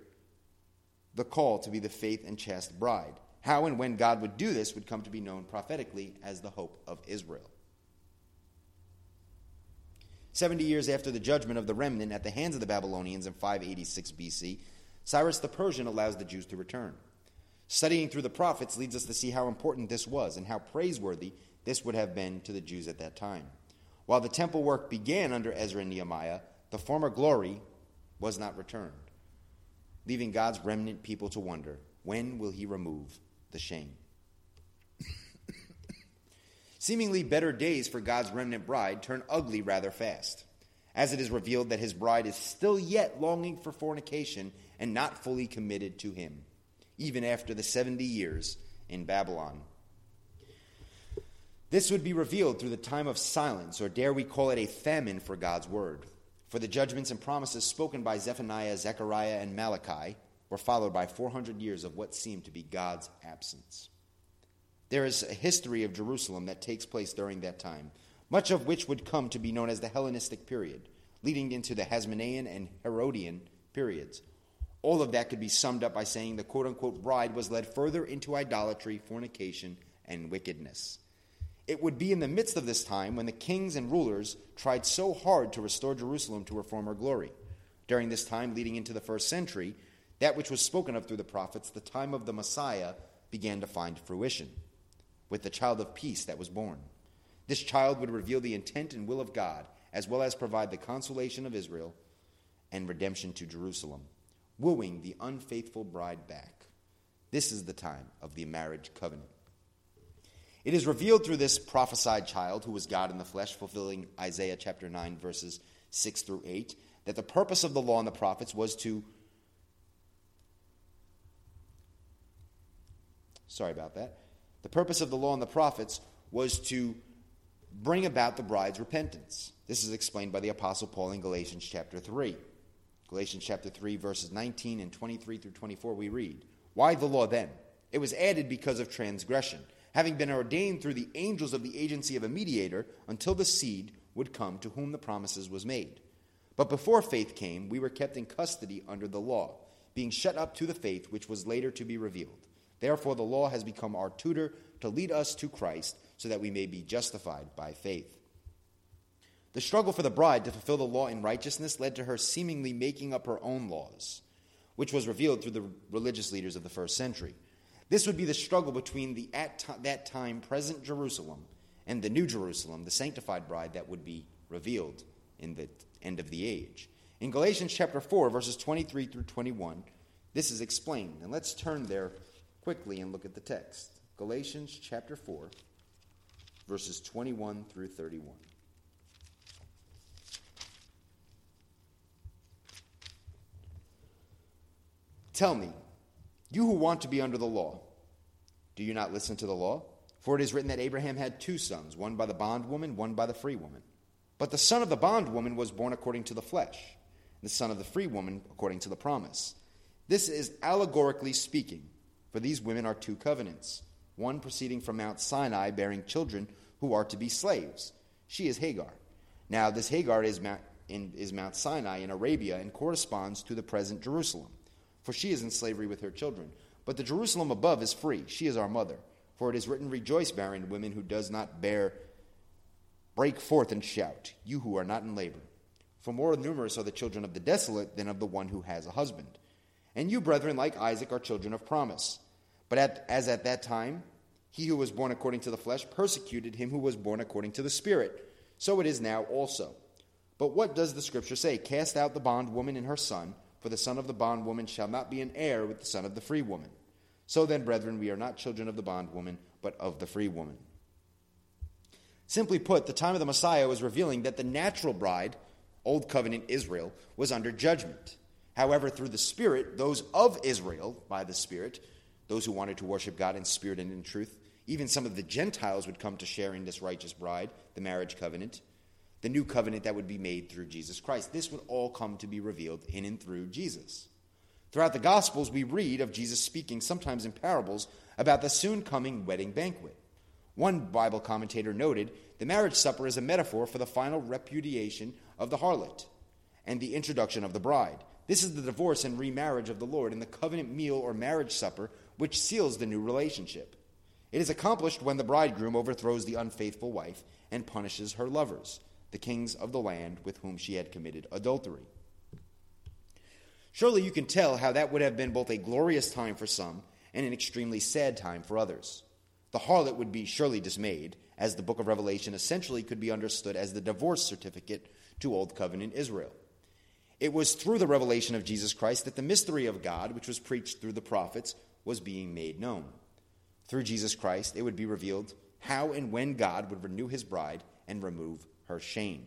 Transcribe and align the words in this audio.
the 1.15 1.23
call 1.23 1.59
to 1.59 1.69
be 1.69 1.79
the 1.79 1.89
faith 1.89 2.23
and 2.25 2.37
chaste 2.37 2.77
bride. 2.79 3.13
How 3.41 3.65
and 3.65 3.77
when 3.77 3.97
God 3.97 4.21
would 4.21 4.37
do 4.37 4.53
this 4.53 4.73
would 4.73 4.87
come 4.87 5.01
to 5.03 5.09
be 5.09 5.21
known 5.21 5.43
prophetically 5.43 6.13
as 6.23 6.41
the 6.41 6.49
hope 6.49 6.81
of 6.87 6.99
Israel. 7.07 7.49
Seventy 10.31 10.63
years 10.63 10.89
after 10.89 11.11
the 11.11 11.19
judgment 11.19 11.59
of 11.59 11.67
the 11.67 11.75
remnant 11.75 12.11
at 12.11 12.23
the 12.23 12.31
hands 12.31 12.55
of 12.55 12.61
the 12.61 12.67
Babylonians 12.67 13.27
in 13.27 13.33
586 13.33 14.13
BC, 14.13 14.59
Cyrus 15.03 15.39
the 15.39 15.47
Persian 15.47 15.85
allows 15.85 16.17
the 16.17 16.25
Jews 16.25 16.45
to 16.47 16.57
return. 16.57 16.95
Studying 17.67 18.09
through 18.09 18.23
the 18.23 18.29
prophets 18.29 18.77
leads 18.77 18.95
us 18.95 19.05
to 19.05 19.13
see 19.13 19.29
how 19.29 19.47
important 19.47 19.89
this 19.89 20.07
was 20.07 20.37
and 20.37 20.47
how 20.47 20.59
praiseworthy 20.59 21.33
this 21.65 21.83
would 21.85 21.95
have 21.95 22.15
been 22.15 22.41
to 22.41 22.51
the 22.51 22.61
Jews 22.61 22.87
at 22.87 22.99
that 22.99 23.15
time. 23.15 23.45
While 24.05 24.21
the 24.21 24.29
temple 24.29 24.63
work 24.63 24.89
began 24.89 25.31
under 25.31 25.53
Ezra 25.53 25.81
and 25.81 25.89
Nehemiah, 25.89 26.41
the 26.71 26.77
former 26.77 27.09
glory 27.09 27.61
was 28.19 28.37
not 28.37 28.57
returned, 28.57 28.91
leaving 30.05 30.31
God's 30.31 30.59
remnant 30.59 31.03
people 31.03 31.29
to 31.29 31.39
wonder 31.39 31.79
when 32.03 32.37
will 32.37 32.51
he 32.51 32.65
remove 32.65 33.07
the 33.51 33.59
shame? 33.59 33.93
Seemingly 36.79 37.23
better 37.23 37.51
days 37.51 37.87
for 37.87 38.01
God's 38.01 38.31
remnant 38.31 38.65
bride 38.65 39.01
turn 39.01 39.23
ugly 39.29 39.61
rather 39.61 39.91
fast, 39.91 40.43
as 40.95 41.13
it 41.13 41.21
is 41.21 41.31
revealed 41.31 41.69
that 41.69 41.79
his 41.79 41.93
bride 41.93 42.27
is 42.27 42.35
still 42.35 42.77
yet 42.77 43.21
longing 43.21 43.57
for 43.57 43.71
fornication 43.71 44.51
and 44.79 44.93
not 44.93 45.23
fully 45.23 45.47
committed 45.47 45.99
to 45.99 46.11
him 46.11 46.43
even 46.97 47.23
after 47.23 47.53
the 47.53 47.63
70 47.63 48.03
years 48.03 48.57
in 48.89 49.05
Babylon. 49.05 49.61
This 51.73 51.89
would 51.89 52.03
be 52.03 52.13
revealed 52.13 52.59
through 52.59 52.69
the 52.69 52.77
time 52.77 53.07
of 53.07 53.17
silence, 53.17 53.81
or 53.81 53.89
dare 53.89 54.13
we 54.13 54.23
call 54.23 54.51
it 54.51 54.59
a 54.59 54.67
famine 54.67 55.19
for 55.19 55.35
God's 55.35 55.67
word. 55.67 56.01
For 56.49 56.59
the 56.59 56.67
judgments 56.67 57.09
and 57.09 57.19
promises 57.19 57.63
spoken 57.63 58.03
by 58.03 58.19
Zephaniah, 58.19 58.77
Zechariah, 58.77 59.39
and 59.39 59.55
Malachi 59.55 60.15
were 60.51 60.59
followed 60.59 60.93
by 60.93 61.07
400 61.07 61.59
years 61.59 61.83
of 61.83 61.97
what 61.97 62.13
seemed 62.13 62.43
to 62.43 62.51
be 62.51 62.61
God's 62.61 63.09
absence. 63.23 63.89
There 64.89 65.03
is 65.03 65.23
a 65.23 65.33
history 65.33 65.83
of 65.83 65.93
Jerusalem 65.93 66.45
that 66.45 66.61
takes 66.61 66.85
place 66.85 67.11
during 67.11 67.41
that 67.41 67.57
time, 67.57 67.89
much 68.29 68.51
of 68.51 68.67
which 68.67 68.87
would 68.87 69.03
come 69.03 69.29
to 69.29 69.39
be 69.39 69.51
known 69.51 69.71
as 69.71 69.79
the 69.79 69.87
Hellenistic 69.87 70.45
period, 70.45 70.87
leading 71.23 71.51
into 71.51 71.73
the 71.73 71.81
Hasmonean 71.81 72.45
and 72.45 72.67
Herodian 72.83 73.41
periods. 73.73 74.21
All 74.83 75.01
of 75.01 75.13
that 75.13 75.31
could 75.31 75.39
be 75.39 75.49
summed 75.49 75.83
up 75.83 75.95
by 75.95 76.03
saying 76.03 76.35
the 76.35 76.43
quote 76.43 76.67
unquote 76.67 77.01
bride 77.01 77.33
was 77.33 77.49
led 77.49 77.65
further 77.65 78.05
into 78.05 78.35
idolatry, 78.35 79.01
fornication, 79.07 79.77
and 80.05 80.29
wickedness. 80.29 80.99
It 81.67 81.81
would 81.81 81.97
be 81.97 82.11
in 82.11 82.19
the 82.19 82.27
midst 82.27 82.57
of 82.57 82.65
this 82.65 82.83
time 82.83 83.15
when 83.15 83.25
the 83.25 83.31
kings 83.31 83.75
and 83.75 83.91
rulers 83.91 84.35
tried 84.55 84.85
so 84.85 85.13
hard 85.13 85.53
to 85.53 85.61
restore 85.61 85.95
Jerusalem 85.95 86.43
to 86.45 86.57
her 86.57 86.63
former 86.63 86.93
glory. 86.93 87.31
During 87.87 88.09
this 88.09 88.25
time, 88.25 88.53
leading 88.53 88.75
into 88.75 88.93
the 88.93 89.01
first 89.01 89.29
century, 89.29 89.75
that 90.19 90.35
which 90.35 90.51
was 90.51 90.61
spoken 90.61 90.95
of 90.95 91.05
through 91.05 91.17
the 91.17 91.23
prophets, 91.23 91.69
the 91.69 91.79
time 91.79 92.13
of 92.13 92.25
the 92.25 92.33
Messiah, 92.33 92.93
began 93.31 93.61
to 93.61 93.67
find 93.67 93.97
fruition 93.97 94.49
with 95.29 95.41
the 95.41 95.49
child 95.49 95.79
of 95.81 95.95
peace 95.95 96.25
that 96.25 96.37
was 96.37 96.49
born. 96.49 96.79
This 97.47 97.61
child 97.63 97.99
would 97.99 98.11
reveal 98.11 98.39
the 98.39 98.53
intent 98.53 98.93
and 98.93 99.07
will 99.07 99.19
of 99.19 99.33
God, 99.33 99.65
as 99.91 100.07
well 100.07 100.21
as 100.21 100.35
provide 100.35 100.71
the 100.71 100.77
consolation 100.77 101.45
of 101.45 101.55
Israel 101.55 101.93
and 102.71 102.87
redemption 102.87 103.33
to 103.33 103.45
Jerusalem 103.45 104.01
wooing 104.59 105.01
the 105.01 105.15
unfaithful 105.19 105.83
bride 105.83 106.27
back. 106.27 106.65
This 107.31 107.51
is 107.51 107.63
the 107.63 107.73
time 107.73 108.05
of 108.21 108.35
the 108.35 108.45
marriage 108.45 108.91
covenant. 108.99 109.29
It 110.63 110.73
is 110.73 110.87
revealed 110.87 111.25
through 111.25 111.37
this 111.37 111.59
prophesied 111.59 112.25
child, 112.25 112.63
who 112.63 112.71
was 112.71 112.87
God 112.87 113.11
in 113.11 113.17
the 113.17 113.25
flesh, 113.25 113.55
fulfilling 113.55 114.07
Isaiah 114.19 114.55
chapter 114.55 114.89
9, 114.89 115.17
verses 115.17 115.59
6 115.91 116.21
through 116.21 116.43
8, 116.45 116.75
that 117.05 117.15
the 117.15 117.23
purpose 117.23 117.63
of 117.63 117.73
the 117.73 117.81
law 117.81 117.99
and 117.99 118.07
the 118.07 118.11
prophets 118.11 118.55
was 118.55 118.75
to. 118.77 119.03
Sorry 123.47 123.71
about 123.71 123.95
that. 123.95 124.17
The 124.61 124.69
purpose 124.69 125.01
of 125.01 125.09
the 125.09 125.17
law 125.17 125.33
and 125.33 125.41
the 125.41 125.47
prophets 125.47 125.99
was 126.31 126.59
to 126.69 126.95
bring 127.71 128.05
about 128.05 128.37
the 128.37 128.43
bride's 128.43 128.79
repentance. 128.79 129.51
This 129.67 129.83
is 129.83 129.91
explained 129.91 130.31
by 130.31 130.39
the 130.39 130.49
Apostle 130.49 130.87
Paul 130.87 131.11
in 131.11 131.21
Galatians 131.21 131.65
chapter 131.65 131.99
3. 131.99 132.37
Galatians 133.09 133.43
chapter 133.43 133.69
3, 133.69 133.97
verses 133.97 134.31
19 134.31 134.79
and 134.79 134.91
23 134.91 135.37
through 135.37 135.51
24, 135.51 135.93
we 135.93 136.09
read, 136.09 136.45
Why 136.73 136.95
the 136.95 137.05
law 137.05 137.27
then? 137.27 137.49
It 137.91 137.99
was 137.99 138.13
added 138.13 138.49
because 138.49 138.79
of 138.79 138.89
transgression, 138.89 139.59
having 139.93 140.15
been 140.15 140.31
ordained 140.31 140.81
through 140.81 140.93
the 140.93 141.09
angels 141.15 141.53
of 141.53 141.63
the 141.63 141.77
agency 141.77 142.15
of 142.15 142.23
a 142.23 142.29
mediator 142.29 142.85
until 143.07 143.35
the 143.35 143.45
seed 143.45 143.91
would 144.15 144.33
come 144.33 144.57
to 144.59 144.69
whom 144.69 144.91
the 144.91 144.97
promises 144.97 145.49
was 145.49 145.65
made. 145.65 145.99
But 146.55 146.69
before 146.69 147.01
faith 147.01 147.35
came, 147.35 147.69
we 147.69 147.79
were 147.79 147.89
kept 147.89 148.17
in 148.17 148.25
custody 148.25 148.83
under 148.87 149.07
the 149.07 149.19
law, 149.19 149.55
being 149.95 150.09
shut 150.09 150.37
up 150.37 150.55
to 150.55 150.65
the 150.65 150.73
faith 150.73 151.11
which 151.11 151.29
was 151.29 151.47
later 151.47 151.71
to 151.71 151.85
be 151.85 151.97
revealed. 151.97 152.47
Therefore, 152.79 153.15
the 153.15 153.23
law 153.23 153.49
has 153.49 153.63
become 153.63 153.95
our 153.95 154.09
tutor 154.09 154.53
to 154.81 154.89
lead 154.89 155.11
us 155.11 155.35
to 155.35 155.49
Christ, 155.49 155.95
so 156.17 156.29
that 156.29 156.41
we 156.41 156.51
may 156.51 156.65
be 156.65 156.81
justified 156.81 157.55
by 157.55 157.73
faith. 157.73 158.13
The 159.53 159.61
struggle 159.61 159.93
for 159.93 160.01
the 160.01 160.09
bride 160.09 160.45
to 160.45 160.51
fulfill 160.51 160.77
the 160.77 160.83
law 160.83 161.07
in 161.07 161.21
righteousness 161.21 161.79
led 161.79 161.95
to 161.95 162.03
her 162.03 162.17
seemingly 162.17 162.73
making 162.73 163.13
up 163.13 163.27
her 163.27 163.41
own 163.43 163.69
laws, 163.69 164.21
which 164.75 164.91
was 164.91 165.07
revealed 165.07 165.41
through 165.41 165.51
the 165.51 165.69
religious 165.91 166.31
leaders 166.31 166.55
of 166.55 166.63
the 166.63 166.69
first 166.69 166.97
century. 166.97 167.35
This 167.93 168.07
would 168.07 168.17
be 168.17 168.25
the 168.25 168.33
struggle 168.33 168.71
between 168.71 169.13
the 169.13 169.29
at 169.35 169.63
that 169.83 170.07
time 170.07 170.41
present 170.41 170.83
Jerusalem 170.83 171.45
and 171.85 172.01
the 172.01 172.09
new 172.09 172.25
Jerusalem, 172.25 172.85
the 172.85 172.89
sanctified 172.89 173.47
bride 173.47 173.73
that 173.73 173.87
would 173.87 174.03
be 174.03 174.25
revealed 174.49 175.03
in 175.37 175.53
the 175.53 175.69
end 176.01 176.19
of 176.19 176.31
the 176.31 176.43
age. 176.43 176.89
In 177.19 177.29
Galatians 177.29 177.71
chapter 177.71 178.01
4, 178.01 178.31
verses 178.31 178.57
23 178.57 179.05
through 179.05 179.21
21, 179.21 179.83
this 180.33 180.49
is 180.49 180.59
explained. 180.59 181.19
And 181.21 181.31
let's 181.31 181.53
turn 181.53 181.85
there 181.85 182.13
quickly 182.61 182.99
and 182.99 183.11
look 183.11 183.25
at 183.25 183.35
the 183.35 183.39
text. 183.39 183.91
Galatians 184.17 184.79
chapter 184.81 185.15
4, 185.15 185.51
verses 186.67 186.99
21 186.99 187.63
through 187.71 187.89
31. 187.89 188.33
Tell 195.33 195.53
me, 195.53 195.69
you 196.53 196.65
who 196.65 196.73
want 196.73 197.01
to 197.01 197.07
be 197.07 197.21
under 197.21 197.37
the 197.37 197.45
law, 197.45 197.81
do 198.75 198.83
you 198.83 198.93
not 198.93 199.13
listen 199.13 199.35
to 199.37 199.45
the 199.45 199.53
law? 199.53 199.85
For 200.21 200.35
it 200.35 200.41
is 200.41 200.53
written 200.53 200.69
that 200.69 200.79
Abraham 200.79 201.17
had 201.17 201.39
two 201.39 201.57
sons, 201.57 201.97
one 201.97 202.15
by 202.15 202.25
the 202.25 202.33
bondwoman, 202.33 202.95
one 202.95 203.13
by 203.13 203.25
the 203.25 203.33
free 203.33 203.55
woman. 203.55 203.81
But 204.37 204.51
the 204.51 204.57
son 204.57 204.81
of 204.81 204.89
the 204.89 204.95
bondwoman 204.95 205.55
was 205.55 205.71
born 205.71 205.93
according 205.93 206.25
to 206.25 206.33
the 206.33 206.41
flesh, 206.41 206.77
and 207.41 207.49
the 207.49 207.53
son 207.53 207.71
of 207.71 207.77
the 207.77 207.83
free 207.83 208.07
woman 208.07 208.41
according 208.49 208.79
to 208.79 208.89
the 208.89 208.95
promise. 208.95 209.55
This 210.07 210.29
is 210.29 210.51
allegorically 210.61 211.33
speaking, 211.33 211.89
for 212.31 212.39
these 212.39 212.61
women 212.61 212.85
are 212.85 212.95
two 212.95 213.15
covenants, 213.15 213.83
one 214.15 214.39
proceeding 214.39 214.81
from 214.81 214.97
Mount 214.97 215.19
Sinai, 215.19 215.71
bearing 215.71 216.03
children 216.05 216.47
who 216.79 216.93
are 216.93 217.05
to 217.05 217.17
be 217.17 217.29
slaves. 217.29 217.93
She 218.27 218.47
is 218.47 218.57
Hagar. 218.57 218.93
Now, 219.49 219.71
this 219.71 219.87
Hagar 219.89 220.23
is 220.23 220.41
Mount, 220.41 220.61
in, 220.87 221.13
is 221.15 221.33
Mount 221.33 221.55
Sinai 221.55 221.97
in 221.97 222.11
Arabia 222.11 222.57
and 222.57 222.73
corresponds 222.73 223.43
to 223.43 223.55
the 223.55 223.63
present 223.63 224.01
Jerusalem, 224.01 224.51
for 225.03 225.13
she 225.13 225.31
is 225.31 225.43
in 225.43 225.51
slavery 225.51 225.87
with 225.87 226.01
her 226.01 226.11
children. 226.11 226.49
But 226.85 226.97
the 226.97 227.03
Jerusalem 227.03 227.51
above 227.51 227.81
is 227.81 227.93
free. 227.93 228.23
She 228.27 228.47
is 228.47 228.57
our 228.57 228.67
mother. 228.67 228.97
For 229.37 229.49
it 229.49 229.55
is 229.55 229.67
written, 229.67 229.89
Rejoice, 229.89 230.31
barren 230.31 230.69
women 230.69 230.91
who 230.91 231.01
does 231.01 231.29
not 231.29 231.61
bear. 231.61 231.93
Break 233.15 233.39
forth 233.39 233.71
and 233.71 233.83
shout, 233.83 234.33
you 234.43 234.59
who 234.59 234.77
are 234.77 234.83
not 234.83 235.03
in 235.03 235.15
labor. 235.15 235.39
For 236.01 236.13
more 236.13 236.35
numerous 236.35 236.77
are 236.77 236.83
the 236.83 236.91
children 236.91 237.23
of 237.23 237.33
the 237.33 237.39
desolate 237.39 237.95
than 237.95 238.07
of 238.07 238.19
the 238.19 238.25
one 238.25 238.49
who 238.49 238.61
has 238.61 238.85
a 238.85 238.91
husband. 238.91 239.27
And 239.95 240.11
you, 240.11 240.19
brethren, 240.19 240.57
like 240.57 240.77
Isaac, 240.77 241.11
are 241.11 241.19
children 241.19 241.53
of 241.53 241.65
promise. 241.65 242.19
But 242.69 242.79
at, 242.79 243.05
as 243.07 243.27
at 243.27 243.43
that 243.43 243.63
time, 243.63 244.03
he 244.49 244.65
who 244.65 244.75
was 244.75 244.91
born 244.91 245.11
according 245.11 245.41
to 245.41 245.51
the 245.51 245.57
flesh 245.57 245.85
persecuted 245.89 246.55
him 246.55 246.69
who 246.69 246.79
was 246.79 246.95
born 246.95 247.19
according 247.19 247.53
to 247.53 247.61
the 247.61 247.69
Spirit. 247.69 248.33
So 248.57 248.79
it 248.79 248.87
is 248.87 249.01
now 249.01 249.23
also. 249.23 249.75
But 250.37 250.55
what 250.55 250.75
does 250.75 250.93
the 250.93 251.01
Scripture 251.01 251.35
say? 251.35 251.57
Cast 251.57 251.95
out 251.95 252.13
the 252.13 252.19
bondwoman 252.19 252.77
and 252.77 252.87
her 252.87 252.97
son, 252.97 253.35
for 253.63 253.69
the 253.69 253.77
son 253.77 253.97
of 253.97 254.07
the 254.07 254.13
bondwoman 254.13 254.67
shall 254.67 254.89
not 254.89 255.09
be 255.09 255.21
an 255.21 255.31
heir 255.33 255.65
with 255.65 255.79
the 255.79 255.85
son 255.85 256.03
of 256.03 256.13
the 256.13 256.21
free 256.21 256.41
woman. 256.41 256.69
So 257.25 257.45
then, 257.45 257.63
brethren, 257.63 257.97
we 257.97 258.11
are 258.11 258.17
not 258.17 258.35
children 258.35 258.67
of 258.67 258.75
the 258.75 258.83
bondwoman, 258.83 259.37
but 259.61 259.79
of 259.79 259.99
the 259.99 260.05
free 260.05 260.27
woman. 260.27 260.57
Simply 262.27 262.59
put, 262.59 262.85
the 262.85 262.93
time 262.93 263.15
of 263.15 263.19
the 263.19 263.25
Messiah 263.25 263.67
was 263.67 263.81
revealing 263.81 264.23
that 264.23 264.35
the 264.35 264.43
natural 264.43 264.93
bride, 264.93 265.37
Old 265.85 266.09
Covenant 266.09 266.43
Israel, 266.49 266.91
was 267.15 267.31
under 267.31 267.51
judgment. 267.51 268.17
However, 268.55 268.89
through 268.89 269.09
the 269.09 269.17
Spirit, 269.17 269.77
those 269.77 270.03
of 270.13 270.37
Israel, 270.43 271.01
by 271.07 271.23
the 271.23 271.33
Spirit, 271.33 271.79
those 272.27 272.43
who 272.43 272.51
wanted 272.51 272.77
to 272.77 272.85
worship 272.85 273.17
God 273.17 273.35
in 273.37 273.45
spirit 273.45 273.79
and 273.79 273.91
in 273.91 274.03
truth, 274.03 274.35
even 274.67 274.87
some 274.87 275.05
of 275.05 275.15
the 275.15 275.23
Gentiles 275.23 275.87
would 275.87 275.99
come 275.99 276.17
to 276.17 276.25
share 276.25 276.53
in 276.53 276.65
this 276.65 276.81
righteous 276.81 277.13
bride, 277.13 277.49
the 277.75 277.81
marriage 277.81 278.17
covenant, 278.19 278.61
the 279.23 279.29
new 279.29 279.45
covenant 279.45 279.85
that 279.85 279.95
would 279.95 280.05
be 280.05 280.17
made 280.17 280.49
through 280.49 280.65
Jesus 280.65 280.99
Christ. 280.99 281.31
This 281.31 281.49
would 281.51 281.61
all 281.67 281.89
come 281.89 282.17
to 282.17 282.27
be 282.27 282.41
revealed 282.41 282.83
in 282.89 283.05
and 283.05 283.19
through 283.19 283.47
Jesus. 283.47 284.09
Throughout 284.71 284.91
the 284.91 284.99
Gospels, 284.99 285.49
we 285.49 285.63
read 285.63 286.01
of 286.01 286.11
Jesus 286.11 286.41
speaking, 286.41 286.81
sometimes 286.81 287.25
in 287.25 287.31
parables, 287.31 287.87
about 288.17 288.41
the 288.41 288.49
soon 288.49 288.81
coming 288.81 289.25
wedding 289.25 289.51
banquet. 289.51 289.95
One 290.55 290.79
Bible 290.79 291.21
commentator 291.21 291.73
noted 291.73 292.11
the 292.37 292.45
marriage 292.45 292.75
supper 292.75 293.07
is 293.07 293.15
a 293.15 293.21
metaphor 293.21 293.65
for 293.65 293.77
the 293.77 293.85
final 293.85 294.21
repudiation 294.21 295.13
of 295.39 295.49
the 295.49 295.57
harlot 295.57 296.05
and 296.67 296.81
the 296.81 296.93
introduction 296.93 297.45
of 297.45 297.53
the 297.53 297.59
bride. 297.61 298.03
This 298.27 298.43
is 298.43 298.55
the 298.55 298.61
divorce 298.61 299.05
and 299.05 299.17
remarriage 299.17 299.69
of 299.69 299.79
the 299.79 299.85
Lord 299.85 300.11
in 300.11 300.19
the 300.19 300.25
covenant 300.25 300.69
meal 300.69 300.95
or 300.95 301.13
marriage 301.13 301.53
supper, 301.53 301.89
which 302.17 302.41
seals 302.41 302.77
the 302.77 302.85
new 302.85 303.01
relationship. 303.01 303.77
It 304.33 304.41
is 304.41 304.49
accomplished 304.49 305.01
when 305.01 305.15
the 305.15 305.23
bridegroom 305.23 305.77
overthrows 305.77 306.25
the 306.25 306.35
unfaithful 306.35 306.91
wife 306.91 307.23
and 307.51 307.65
punishes 307.65 308.13
her 308.13 308.27
lovers, 308.27 308.81
the 309.13 309.17
kings 309.17 309.55
of 309.55 309.71
the 309.71 309.79
land 309.79 310.19
with 310.25 310.39
whom 310.39 310.57
she 310.57 310.73
had 310.73 310.91
committed 310.91 311.27
adultery. 311.31 311.85
Surely 313.71 314.01
you 314.01 314.11
can 314.11 314.25
tell 314.25 314.57
how 314.57 314.73
that 314.73 314.91
would 314.91 315.01
have 315.01 315.15
been 315.15 315.31
both 315.31 315.49
a 315.49 315.57
glorious 315.57 316.11
time 316.11 316.35
for 316.35 316.45
some 316.45 316.81
and 317.13 317.25
an 317.25 317.31
extremely 317.31 317.79
sad 317.79 318.17
time 318.17 318.43
for 318.43 318.57
others. 318.57 319.03
The 319.51 319.59
harlot 319.59 319.95
would 319.97 320.11
be 320.11 320.25
surely 320.25 320.59
dismayed, 320.59 321.15
as 321.37 321.55
the 321.55 321.63
book 321.63 321.79
of 321.79 321.87
Revelation 321.87 322.33
essentially 322.33 322.83
could 322.83 322.99
be 322.99 323.11
understood 323.11 323.55
as 323.55 323.71
the 323.71 323.81
divorce 323.81 324.23
certificate 324.23 324.93
to 325.19 325.33
Old 325.33 325.55
Covenant 325.55 325.93
Israel. 325.93 326.31
It 327.19 327.33
was 327.33 327.53
through 327.53 327.77
the 327.77 327.87
revelation 327.87 328.35
of 328.35 328.43
Jesus 328.43 328.73
Christ 328.73 329.05
that 329.05 329.15
the 329.15 329.21
mystery 329.21 329.67
of 329.67 329.83
God, 329.83 330.13
which 330.13 330.27
was 330.27 330.39
preached 330.39 330.81
through 330.81 330.93
the 330.93 331.01
prophets, 331.01 331.55
was 331.85 331.99
being 331.99 332.33
made 332.33 332.59
known. 332.59 332.85
Through 333.67 333.83
Jesus 333.83 334.15
Christ, 334.15 334.55
it 334.57 334.63
would 334.63 334.75
be 334.75 334.85
revealed 334.85 335.33
how 335.59 335.91
and 335.91 336.11
when 336.11 336.33
God 336.33 336.69
would 336.69 336.83
renew 336.83 337.07
his 337.07 337.23
bride 337.23 337.63
and 337.87 338.03
remove 338.03 338.45
her 338.67 338.79
shame. 338.79 339.25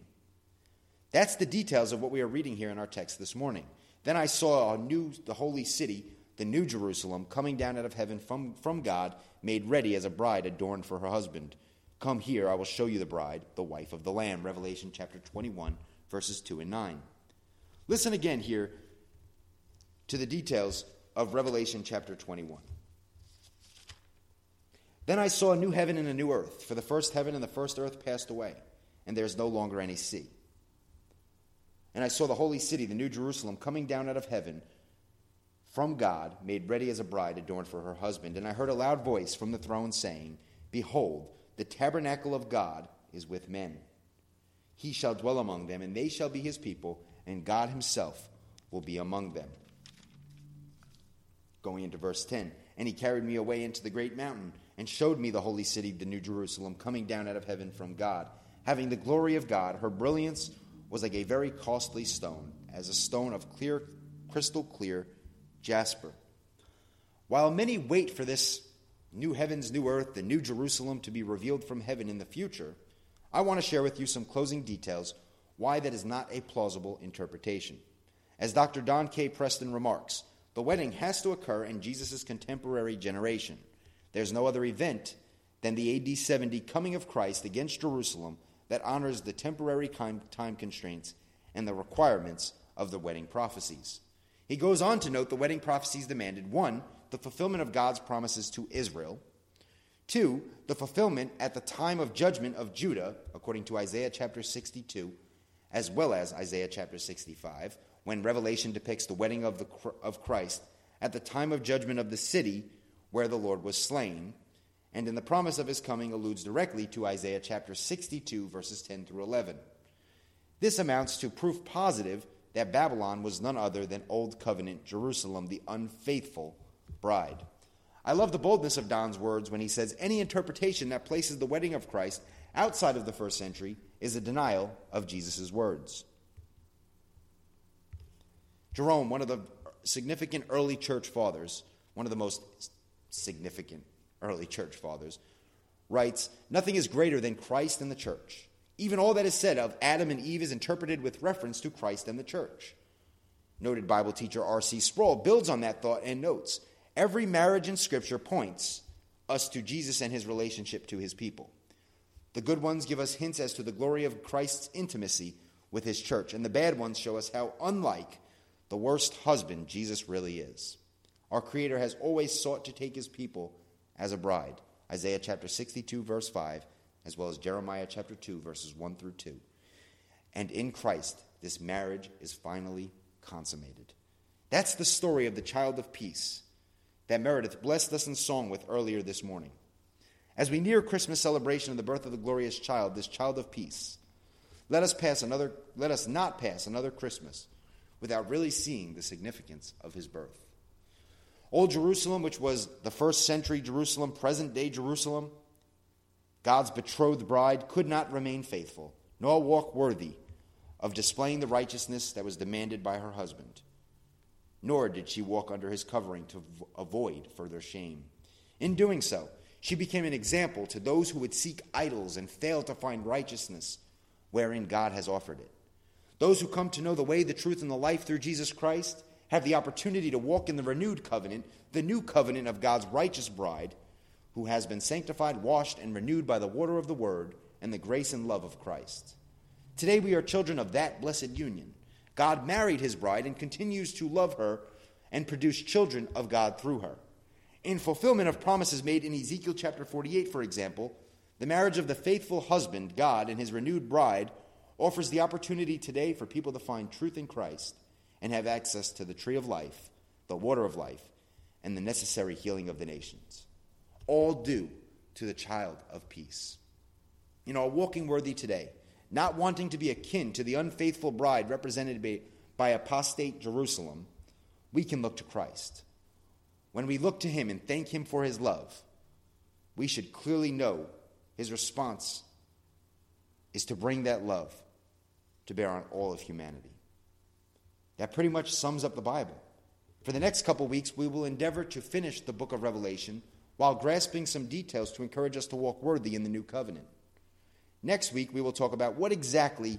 That's 1.12 1.36
the 1.36 1.46
details 1.46 1.92
of 1.92 2.00
what 2.00 2.10
we 2.10 2.20
are 2.20 2.26
reading 2.26 2.56
here 2.56 2.70
in 2.70 2.78
our 2.78 2.86
text 2.86 3.18
this 3.18 3.34
morning. 3.34 3.66
Then 4.04 4.16
I 4.16 4.26
saw 4.26 4.74
a 4.74 4.78
new, 4.78 5.12
the 5.24 5.34
holy 5.34 5.64
city, 5.64 6.04
the 6.36 6.44
new 6.44 6.66
Jerusalem, 6.66 7.26
coming 7.28 7.56
down 7.56 7.78
out 7.78 7.84
of 7.84 7.94
heaven 7.94 8.18
from, 8.18 8.54
from 8.54 8.82
God, 8.82 9.14
made 9.42 9.68
ready 9.68 9.94
as 9.94 10.04
a 10.04 10.10
bride 10.10 10.46
adorned 10.46 10.86
for 10.86 10.98
her 10.98 11.08
husband. 11.08 11.56
Come 11.98 12.20
here, 12.20 12.48
I 12.48 12.54
will 12.54 12.64
show 12.64 12.86
you 12.86 12.98
the 12.98 13.06
bride, 13.06 13.42
the 13.54 13.62
wife 13.62 13.92
of 13.92 14.04
the 14.04 14.12
Lamb. 14.12 14.42
Revelation 14.42 14.90
chapter 14.92 15.18
21, 15.18 15.76
verses 16.10 16.40
2 16.40 16.60
and 16.60 16.70
9. 16.70 17.00
Listen 17.88 18.12
again 18.12 18.40
here 18.40 18.70
to 20.08 20.18
the 20.18 20.26
details 20.26 20.84
of 21.14 21.34
Revelation 21.34 21.82
chapter 21.82 22.14
21. 22.14 22.58
Then 25.06 25.18
I 25.18 25.28
saw 25.28 25.52
a 25.52 25.56
new 25.56 25.70
heaven 25.70 25.96
and 25.98 26.08
a 26.08 26.14
new 26.14 26.32
earth, 26.32 26.64
for 26.64 26.74
the 26.74 26.82
first 26.82 27.14
heaven 27.14 27.34
and 27.34 27.42
the 27.42 27.48
first 27.48 27.78
earth 27.78 28.04
passed 28.04 28.28
away, 28.28 28.54
and 29.06 29.16
there 29.16 29.24
is 29.24 29.36
no 29.36 29.48
longer 29.48 29.80
any 29.80 29.96
sea. 29.96 30.28
And 31.94 32.04
I 32.04 32.08
saw 32.08 32.26
the 32.26 32.34
holy 32.34 32.58
city, 32.58 32.86
the 32.86 32.94
new 32.94 33.08
Jerusalem, 33.08 33.56
coming 33.56 33.86
down 33.86 34.08
out 34.08 34.16
of 34.16 34.26
heaven 34.26 34.62
from 35.72 35.96
God, 35.96 36.36
made 36.44 36.68
ready 36.68 36.90
as 36.90 37.00
a 37.00 37.04
bride 37.04 37.38
adorned 37.38 37.68
for 37.68 37.80
her 37.80 37.94
husband. 37.94 38.36
And 38.36 38.46
I 38.46 38.52
heard 38.52 38.68
a 38.68 38.74
loud 38.74 39.04
voice 39.04 39.34
from 39.34 39.52
the 39.52 39.58
throne 39.58 39.92
saying, 39.92 40.38
Behold, 40.70 41.28
the 41.56 41.64
tabernacle 41.64 42.34
of 42.34 42.48
God 42.48 42.88
is 43.12 43.26
with 43.26 43.48
men. 43.48 43.78
He 44.74 44.92
shall 44.92 45.14
dwell 45.14 45.38
among 45.38 45.68
them, 45.68 45.80
and 45.80 45.96
they 45.96 46.08
shall 46.08 46.28
be 46.28 46.40
his 46.40 46.58
people 46.58 47.00
and 47.26 47.44
God 47.44 47.68
Himself 47.68 48.28
will 48.70 48.80
be 48.80 48.98
among 48.98 49.32
them. 49.32 49.48
Going 51.62 51.84
into 51.84 51.98
verse 51.98 52.24
10 52.24 52.52
And 52.78 52.86
He 52.86 52.94
carried 52.94 53.24
me 53.24 53.36
away 53.36 53.64
into 53.64 53.82
the 53.82 53.90
great 53.90 54.16
mountain 54.16 54.52
and 54.78 54.88
showed 54.88 55.18
me 55.18 55.30
the 55.30 55.40
holy 55.40 55.64
city, 55.64 55.90
the 55.90 56.04
New 56.04 56.20
Jerusalem, 56.20 56.74
coming 56.74 57.06
down 57.06 57.28
out 57.28 57.36
of 57.36 57.44
heaven 57.44 57.72
from 57.72 57.94
God, 57.94 58.28
having 58.66 58.88
the 58.88 58.96
glory 58.96 59.36
of 59.36 59.46
God. 59.46 59.76
Her 59.76 59.88
brilliance 59.88 60.50
was 60.90 61.02
like 61.02 61.14
a 61.14 61.22
very 61.22 61.50
costly 61.50 62.04
stone, 62.04 62.52
as 62.74 62.88
a 62.88 62.94
stone 62.94 63.32
of 63.32 63.48
clear, 63.56 63.84
crystal 64.28 64.64
clear 64.64 65.06
jasper. 65.62 66.12
While 67.28 67.50
many 67.50 67.78
wait 67.78 68.10
for 68.10 68.24
this 68.24 68.60
new 69.12 69.32
heavens, 69.32 69.70
new 69.70 69.88
earth, 69.88 70.14
the 70.14 70.22
new 70.22 70.40
Jerusalem 70.40 71.00
to 71.00 71.10
be 71.10 71.22
revealed 71.22 71.64
from 71.64 71.80
heaven 71.80 72.08
in 72.08 72.18
the 72.18 72.24
future, 72.24 72.74
I 73.32 73.40
want 73.42 73.58
to 73.58 73.66
share 73.66 73.82
with 73.82 74.00
you 74.00 74.06
some 74.06 74.24
closing 74.24 74.62
details 74.62 75.14
why 75.56 75.80
that 75.80 75.94
is 75.94 76.04
not 76.04 76.28
a 76.32 76.40
plausible 76.40 76.98
interpretation. 77.02 77.78
As 78.38 78.52
Dr. 78.52 78.80
Don 78.80 79.08
K. 79.08 79.28
Preston 79.28 79.72
remarks, 79.72 80.24
the 80.54 80.62
wedding 80.62 80.92
has 80.92 81.22
to 81.22 81.30
occur 81.30 81.64
in 81.64 81.80
Jesus' 81.80 82.24
contemporary 82.24 82.96
generation. 82.96 83.58
There's 84.12 84.32
no 84.32 84.46
other 84.46 84.64
event 84.64 85.14
than 85.62 85.74
the 85.74 85.96
AD 85.96 86.18
70 86.18 86.60
coming 86.60 86.94
of 86.94 87.08
Christ 87.08 87.44
against 87.44 87.80
Jerusalem 87.80 88.38
that 88.68 88.84
honors 88.84 89.22
the 89.22 89.32
temporary 89.32 89.88
time 89.88 90.56
constraints 90.56 91.14
and 91.54 91.66
the 91.66 91.74
requirements 91.74 92.52
of 92.76 92.90
the 92.90 92.98
wedding 92.98 93.26
prophecies. 93.26 94.00
He 94.48 94.56
goes 94.56 94.82
on 94.82 95.00
to 95.00 95.10
note 95.10 95.30
the 95.30 95.36
wedding 95.36 95.60
prophecies 95.60 96.06
demanded 96.06 96.50
one, 96.50 96.82
the 97.10 97.18
fulfillment 97.18 97.62
of 97.62 97.72
God's 97.72 97.98
promises 97.98 98.50
to 98.50 98.68
Israel, 98.70 99.18
two, 100.06 100.42
the 100.66 100.74
fulfillment 100.74 101.32
at 101.40 101.54
the 101.54 101.60
time 101.60 102.00
of 102.00 102.14
judgment 102.14 102.56
of 102.56 102.74
Judah, 102.74 103.14
according 103.34 103.64
to 103.64 103.78
Isaiah 103.78 104.10
chapter 104.10 104.42
62, 104.42 105.12
as 105.72 105.90
well 105.90 106.14
as 106.14 106.32
Isaiah 106.32 106.68
chapter 106.68 106.98
65, 106.98 107.76
when 108.04 108.22
Revelation 108.22 108.72
depicts 108.72 109.06
the 109.06 109.14
wedding 109.14 109.44
of, 109.44 109.58
the, 109.58 109.66
of 110.02 110.22
Christ 110.22 110.62
at 111.00 111.12
the 111.12 111.20
time 111.20 111.52
of 111.52 111.62
judgment 111.62 111.98
of 111.98 112.10
the 112.10 112.16
city 112.16 112.64
where 113.10 113.28
the 113.28 113.36
Lord 113.36 113.62
was 113.62 113.76
slain, 113.76 114.34
and 114.96 115.08
in 115.08 115.14
the 115.14 115.20
promise 115.20 115.58
of 115.58 115.66
his 115.66 115.82
coming 115.82 116.14
alludes 116.14 116.42
directly 116.42 116.86
to 116.86 117.06
Isaiah 117.06 117.38
chapter 117.38 117.74
62, 117.74 118.48
verses 118.48 118.80
10 118.80 119.04
through 119.04 119.24
11. 119.24 119.54
This 120.58 120.78
amounts 120.78 121.18
to 121.18 121.28
proof 121.28 121.66
positive 121.66 122.26
that 122.54 122.72
Babylon 122.72 123.22
was 123.22 123.42
none 123.42 123.58
other 123.58 123.84
than 123.84 124.02
Old 124.08 124.40
Covenant 124.40 124.86
Jerusalem, 124.86 125.48
the 125.48 125.60
unfaithful 125.68 126.56
bride. 127.02 127.44
I 128.06 128.14
love 128.14 128.32
the 128.32 128.38
boldness 128.38 128.78
of 128.78 128.88
Don's 128.88 129.18
words 129.18 129.50
when 129.50 129.60
he 129.60 129.68
says 129.68 129.94
any 129.98 130.18
interpretation 130.18 130.88
that 130.88 131.04
places 131.04 131.36
the 131.36 131.44
wedding 131.44 131.74
of 131.74 131.90
Christ 131.90 132.22
outside 132.54 132.96
of 132.96 133.04
the 133.04 133.12
first 133.12 133.36
century 133.36 133.76
is 134.00 134.16
a 134.16 134.20
denial 134.22 134.74
of 134.92 135.06
Jesus' 135.06 135.52
words. 135.52 136.04
Jerome, 138.72 139.10
one 139.10 139.20
of 139.20 139.28
the 139.28 139.40
significant 139.84 140.46
early 140.48 140.78
church 140.78 141.08
fathers, 141.08 141.64
one 141.92 142.06
of 142.06 142.10
the 142.10 142.16
most 142.16 142.40
significant 143.10 143.84
early 144.22 144.46
church 144.46 144.76
fathers, 144.76 145.18
writes 145.88 146.30
Nothing 146.50 146.76
is 146.76 146.88
greater 146.88 147.20
than 147.20 147.34
Christ 147.34 147.80
and 147.80 147.90
the 147.90 147.96
church. 147.96 148.48
Even 148.78 148.98
all 148.98 149.14
that 149.14 149.26
is 149.26 149.34
said 149.34 149.58
of 149.58 149.76
Adam 149.80 150.10
and 150.10 150.20
Eve 150.20 150.42
is 150.42 150.52
interpreted 150.52 151.02
with 151.02 151.22
reference 151.22 151.60
to 151.62 151.70
Christ 151.70 152.08
and 152.08 152.18
the 152.18 152.24
church. 152.24 152.74
Noted 153.58 153.86
Bible 153.86 154.12
teacher 154.12 154.44
R.C. 154.44 154.80
Sproul 154.80 155.16
builds 155.16 155.48
on 155.48 155.60
that 155.60 155.80
thought 155.80 156.02
and 156.04 156.20
notes 156.20 156.60
Every 156.96 157.26
marriage 157.26 157.68
in 157.68 157.76
Scripture 157.76 158.18
points 158.18 158.82
us 159.28 159.50
to 159.50 159.60
Jesus 159.60 160.00
and 160.00 160.12
his 160.12 160.26
relationship 160.26 160.86
to 160.86 160.98
his 160.98 161.12
people. 161.12 161.50
The 162.32 162.40
good 162.40 162.62
ones 162.62 162.86
give 162.86 163.00
us 163.00 163.14
hints 163.14 163.38
as 163.38 163.52
to 163.54 163.62
the 163.62 163.72
glory 163.72 164.04
of 164.04 164.22
Christ's 164.22 164.70
intimacy 164.72 165.36
with 165.70 165.84
his 165.84 166.00
church, 166.00 166.32
and 166.32 166.44
the 166.44 166.50
bad 166.50 166.78
ones 166.78 166.98
show 166.98 167.16
us 167.18 167.30
how 167.32 167.52
unlike 167.60 168.18
the 168.68 168.76
worst 168.76 169.14
husband 169.24 169.68
Jesus 169.68 170.08
really 170.08 170.38
is. 170.38 170.78
Our 171.30 171.40
Creator 171.40 171.78
has 171.78 171.96
always 172.00 172.38
sought 172.38 172.64
to 172.66 172.72
take 172.72 172.94
his 172.94 173.08
people 173.08 173.52
as 173.98 174.12
a 174.12 174.16
bride. 174.16 174.60
Isaiah 174.90 175.18
chapter 175.18 175.48
62, 175.48 176.02
verse 176.02 176.28
5, 176.28 176.64
as 177.04 177.18
well 177.18 177.28
as 177.28 177.38
Jeremiah 177.38 177.86
chapter 177.88 178.14
2, 178.14 178.40
verses 178.40 178.74
1 178.74 178.96
through 178.96 179.12
2. 179.12 179.36
And 180.34 180.50
in 180.50 180.72
Christ, 180.72 181.20
this 181.40 181.60
marriage 181.60 182.10
is 182.20 182.32
finally 182.32 182.92
consummated. 183.20 183.92
That's 184.50 184.74
the 184.74 184.84
story 184.84 185.26
of 185.26 185.34
the 185.34 185.42
child 185.42 185.78
of 185.78 185.92
peace 185.92 186.42
that 187.08 187.20
Meredith 187.20 187.62
blessed 187.62 187.92
us 187.92 188.06
in 188.06 188.14
song 188.14 188.50
with 188.50 188.64
earlier 188.68 189.02
this 189.02 189.22
morning. 189.22 189.52
As 190.36 190.50
we 190.50 190.60
near 190.60 190.82
Christmas 190.82 191.20
celebration 191.20 191.70
of 191.70 191.76
the 191.76 191.82
birth 191.82 192.04
of 192.04 192.12
the 192.12 192.18
glorious 192.18 192.58
child, 192.58 192.94
this 192.94 193.06
child 193.06 193.38
of 193.38 193.50
peace, 193.50 193.98
let 194.68 194.82
us 194.82 194.92
pass 194.92 195.22
another 195.22 195.52
let 195.76 195.90
us 195.90 196.08
not 196.08 196.38
pass 196.38 196.66
another 196.66 196.90
Christmas 196.90 197.46
without 198.00 198.28
really 198.28 198.50
seeing 198.50 198.94
the 198.94 199.02
significance 199.02 199.72
of 199.80 199.94
his 199.94 200.06
birth. 200.06 200.45
Old 201.52 201.70
Jerusalem, 201.70 202.22
which 202.22 202.40
was 202.40 202.68
the 202.82 202.90
first 202.90 203.26
century 203.26 203.60
Jerusalem, 203.60 204.12
present 204.12 204.54
day 204.54 204.70
Jerusalem, 204.70 205.30
God's 206.42 206.70
betrothed 206.70 207.26
bride 207.26 207.68
could 207.68 207.88
not 207.88 208.12
remain 208.12 208.42
faithful, 208.42 208.94
nor 209.20 209.42
walk 209.42 209.74
worthy 209.74 210.16
of 210.78 210.94
displaying 210.94 211.40
the 211.40 211.46
righteousness 211.46 212.12
that 212.12 212.24
was 212.24 212.36
demanded 212.36 212.82
by 212.82 212.98
her 212.98 213.12
husband. 213.12 213.62
Nor 214.62 214.88
did 214.88 215.08
she 215.08 215.22
walk 215.22 215.50
under 215.50 215.70
his 215.70 215.84
covering 215.84 216.26
to 216.26 216.42
avoid 216.76 217.28
further 217.36 217.60
shame. 217.60 218.04
In 218.60 218.74
doing 218.74 219.00
so, 219.00 219.28
she 219.60 219.74
became 219.74 220.04
an 220.04 220.12
example 220.12 220.66
to 220.68 220.80
those 220.80 221.10
who 221.10 221.18
would 221.20 221.34
seek 221.34 221.62
idols 221.74 222.16
and 222.16 222.30
fail 222.30 222.62
to 222.64 222.74
find 222.74 223.06
righteousness 223.06 223.78
wherein 224.30 224.66
God 224.66 224.92
has 224.92 225.08
offered 225.08 225.40
it. 225.40 225.50
Those 226.18 226.40
who 226.40 226.46
come 226.46 226.70
to 226.70 226.82
know 226.82 226.94
the 226.94 227.02
way, 227.02 227.22
the 227.22 227.34
truth, 227.34 227.62
and 227.62 227.70
the 227.70 227.76
life 227.76 228.04
through 228.04 228.20
Jesus 228.20 228.52
Christ 228.52 229.02
have 229.28 229.44
the 229.44 229.54
opportunity 229.54 230.10
to 230.10 230.18
walk 230.18 230.48
in 230.48 230.56
the 230.56 230.62
renewed 230.62 231.02
covenant, 231.02 231.44
the 231.72 231.82
new 231.82 232.00
covenant 232.00 232.48
of 232.48 232.60
God's 232.60 232.86
righteous 232.86 233.28
bride, 233.28 233.74
who 234.34 234.46
has 234.46 234.66
been 234.66 234.80
sanctified, 234.80 235.42
washed, 235.42 235.78
and 235.78 235.94
renewed 235.94 236.26
by 236.26 236.38
the 236.38 236.46
water 236.46 236.78
of 236.78 236.86
the 236.86 236.94
word 236.94 237.34
and 237.60 237.72
the 237.72 237.78
grace 237.78 238.12
and 238.12 238.28
love 238.28 238.44
of 238.44 238.60
Christ. 238.60 239.16
Today 239.76 240.00
we 240.00 240.14
are 240.14 240.22
children 240.22 240.58
of 240.58 240.72
that 240.72 241.00
blessed 241.00 241.30
union. 241.30 241.74
God 242.14 242.46
married 242.46 242.80
his 242.80 242.94
bride 242.94 243.26
and 243.26 243.38
continues 243.38 243.92
to 243.94 244.08
love 244.08 244.34
her 244.34 244.60
and 245.10 245.26
produce 245.26 245.60
children 245.60 246.08
of 246.14 246.28
God 246.28 246.60
through 246.60 246.80
her. 246.80 246.96
In 247.64 247.78
fulfillment 247.78 248.28
of 248.28 248.40
promises 248.40 248.84
made 248.84 249.04
in 249.04 249.12
Ezekiel 249.12 249.54
chapter 249.54 249.84
48, 249.84 250.28
for 250.28 250.42
example, 250.42 250.96
the 251.38 251.46
marriage 251.46 251.78
of 251.78 251.88
the 251.88 251.94
faithful 251.94 252.40
husband, 252.40 252.96
God, 252.96 253.28
and 253.28 253.38
his 253.38 253.52
renewed 253.52 253.88
bride 253.88 254.30
offers 254.78 255.10
the 255.10 255.20
opportunity 255.20 255.78
today 255.78 256.12
for 256.12 256.26
people 256.26 256.52
to 256.52 256.58
find 256.58 256.90
truth 256.90 257.18
in 257.18 257.26
Christ 257.26 257.74
and 258.22 258.32
have 258.32 258.46
access 258.46 258.90
to 258.92 259.04
the 259.04 259.14
tree 259.14 259.36
of 259.36 259.46
life, 259.46 259.90
the 260.28 260.36
water 260.36 260.64
of 260.64 260.76
life, 260.76 261.02
and 261.62 261.76
the 261.76 261.80
necessary 261.82 262.34
healing 262.34 262.68
of 262.68 262.78
the 262.78 262.86
nations. 262.86 263.46
All 264.06 264.32
due 264.32 264.70
to 265.16 265.26
the 265.26 265.34
child 265.34 265.76
of 265.90 266.08
peace. 266.08 266.58
In 267.44 267.56
our 267.56 267.68
walking 267.68 268.06
worthy 268.06 268.34
today, 268.34 268.70
not 269.10 269.36
wanting 269.36 269.70
to 269.70 269.78
be 269.78 269.90
akin 269.90 270.32
to 270.32 270.44
the 270.44 270.54
unfaithful 270.54 271.12
bride 271.12 271.50
represented 271.50 272.02
by, 272.02 272.20
by 272.56 272.68
apostate 272.70 273.40
Jerusalem, 273.40 274.06
we 274.72 274.84
can 274.84 275.02
look 275.02 275.16
to 275.18 275.24
Christ. 275.24 275.82
When 276.72 276.86
we 276.86 276.98
look 276.98 277.20
to 277.20 277.28
him 277.28 277.48
and 277.48 277.66
thank 277.66 277.88
him 277.88 278.04
for 278.04 278.24
his 278.24 278.40
love, 278.40 278.74
we 279.76 279.86
should 279.86 280.12
clearly 280.12 280.52
know 280.52 280.86
his 281.36 281.52
response 281.52 282.22
is 283.52 283.66
to 283.66 283.76
bring 283.76 284.04
that 284.04 284.24
love 284.24 284.54
to 285.46 285.54
bear 285.54 285.70
on 285.70 285.84
all 285.90 286.12
of 286.12 286.20
humanity. 286.20 286.76
That 287.98 288.12
pretty 288.12 288.28
much 288.28 288.54
sums 288.54 288.84
up 288.84 288.94
the 288.94 289.02
Bible. 289.02 289.40
For 290.02 290.12
the 290.12 290.20
next 290.20 290.44
couple 290.44 290.68
weeks, 290.68 290.96
we 290.96 291.08
will 291.08 291.24
endeavor 291.24 291.64
to 291.64 291.80
finish 291.80 292.20
the 292.20 292.32
book 292.32 292.52
of 292.52 292.62
Revelation 292.62 293.22
while 293.56 293.74
grasping 293.74 294.26
some 294.26 294.46
details 294.46 294.92
to 294.92 295.02
encourage 295.02 295.36
us 295.36 295.46
to 295.48 295.56
walk 295.56 295.82
worthy 295.82 296.14
in 296.14 296.22
the 296.22 296.28
new 296.28 296.42
covenant. 296.42 296.86
Next 297.82 298.12
week, 298.12 298.32
we 298.32 298.40
will 298.40 298.52
talk 298.52 298.72
about 298.72 298.96
what 298.96 299.12
exactly 299.12 299.78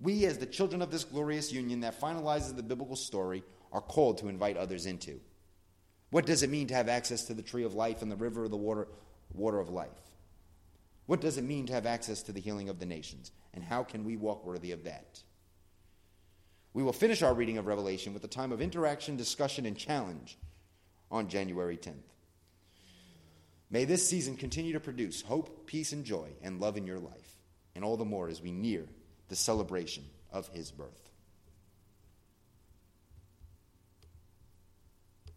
we, 0.00 0.26
as 0.26 0.38
the 0.38 0.46
children 0.46 0.82
of 0.82 0.90
this 0.90 1.04
glorious 1.04 1.52
union 1.52 1.80
that 1.80 2.00
finalizes 2.00 2.54
the 2.54 2.62
biblical 2.62 2.96
story, 2.96 3.42
are 3.72 3.80
called 3.80 4.18
to 4.18 4.28
invite 4.28 4.56
others 4.56 4.86
into. 4.86 5.20
What 6.10 6.26
does 6.26 6.42
it 6.42 6.50
mean 6.50 6.68
to 6.68 6.74
have 6.74 6.88
access 6.88 7.24
to 7.24 7.34
the 7.34 7.42
tree 7.42 7.64
of 7.64 7.74
life 7.74 8.02
and 8.02 8.10
the 8.12 8.16
river 8.16 8.44
of 8.44 8.50
the 8.50 8.56
water, 8.56 8.86
water 9.32 9.58
of 9.58 9.70
life? 9.70 9.88
What 11.06 11.20
does 11.20 11.38
it 11.38 11.44
mean 11.44 11.66
to 11.66 11.72
have 11.72 11.86
access 11.86 12.22
to 12.24 12.32
the 12.32 12.40
healing 12.40 12.68
of 12.68 12.78
the 12.78 12.86
nations? 12.86 13.32
And 13.52 13.64
how 13.64 13.82
can 13.82 14.04
we 14.04 14.16
walk 14.16 14.46
worthy 14.46 14.72
of 14.72 14.84
that? 14.84 15.22
We 16.74 16.82
will 16.82 16.92
finish 16.92 17.22
our 17.22 17.32
reading 17.32 17.56
of 17.56 17.66
Revelation 17.66 18.12
with 18.12 18.24
a 18.24 18.28
time 18.28 18.50
of 18.50 18.60
interaction, 18.60 19.16
discussion, 19.16 19.64
and 19.64 19.76
challenge 19.76 20.36
on 21.08 21.28
January 21.28 21.76
10th. 21.76 22.02
May 23.70 23.84
this 23.84 24.06
season 24.08 24.36
continue 24.36 24.72
to 24.72 24.80
produce 24.80 25.22
hope, 25.22 25.66
peace, 25.66 25.92
and 25.92 26.04
joy 26.04 26.30
and 26.42 26.60
love 26.60 26.76
in 26.76 26.86
your 26.86 26.98
life, 26.98 27.38
and 27.76 27.84
all 27.84 27.96
the 27.96 28.04
more 28.04 28.28
as 28.28 28.42
we 28.42 28.50
near 28.50 28.86
the 29.28 29.36
celebration 29.36 30.04
of 30.32 30.48
his 30.48 30.72
birth. 30.72 31.03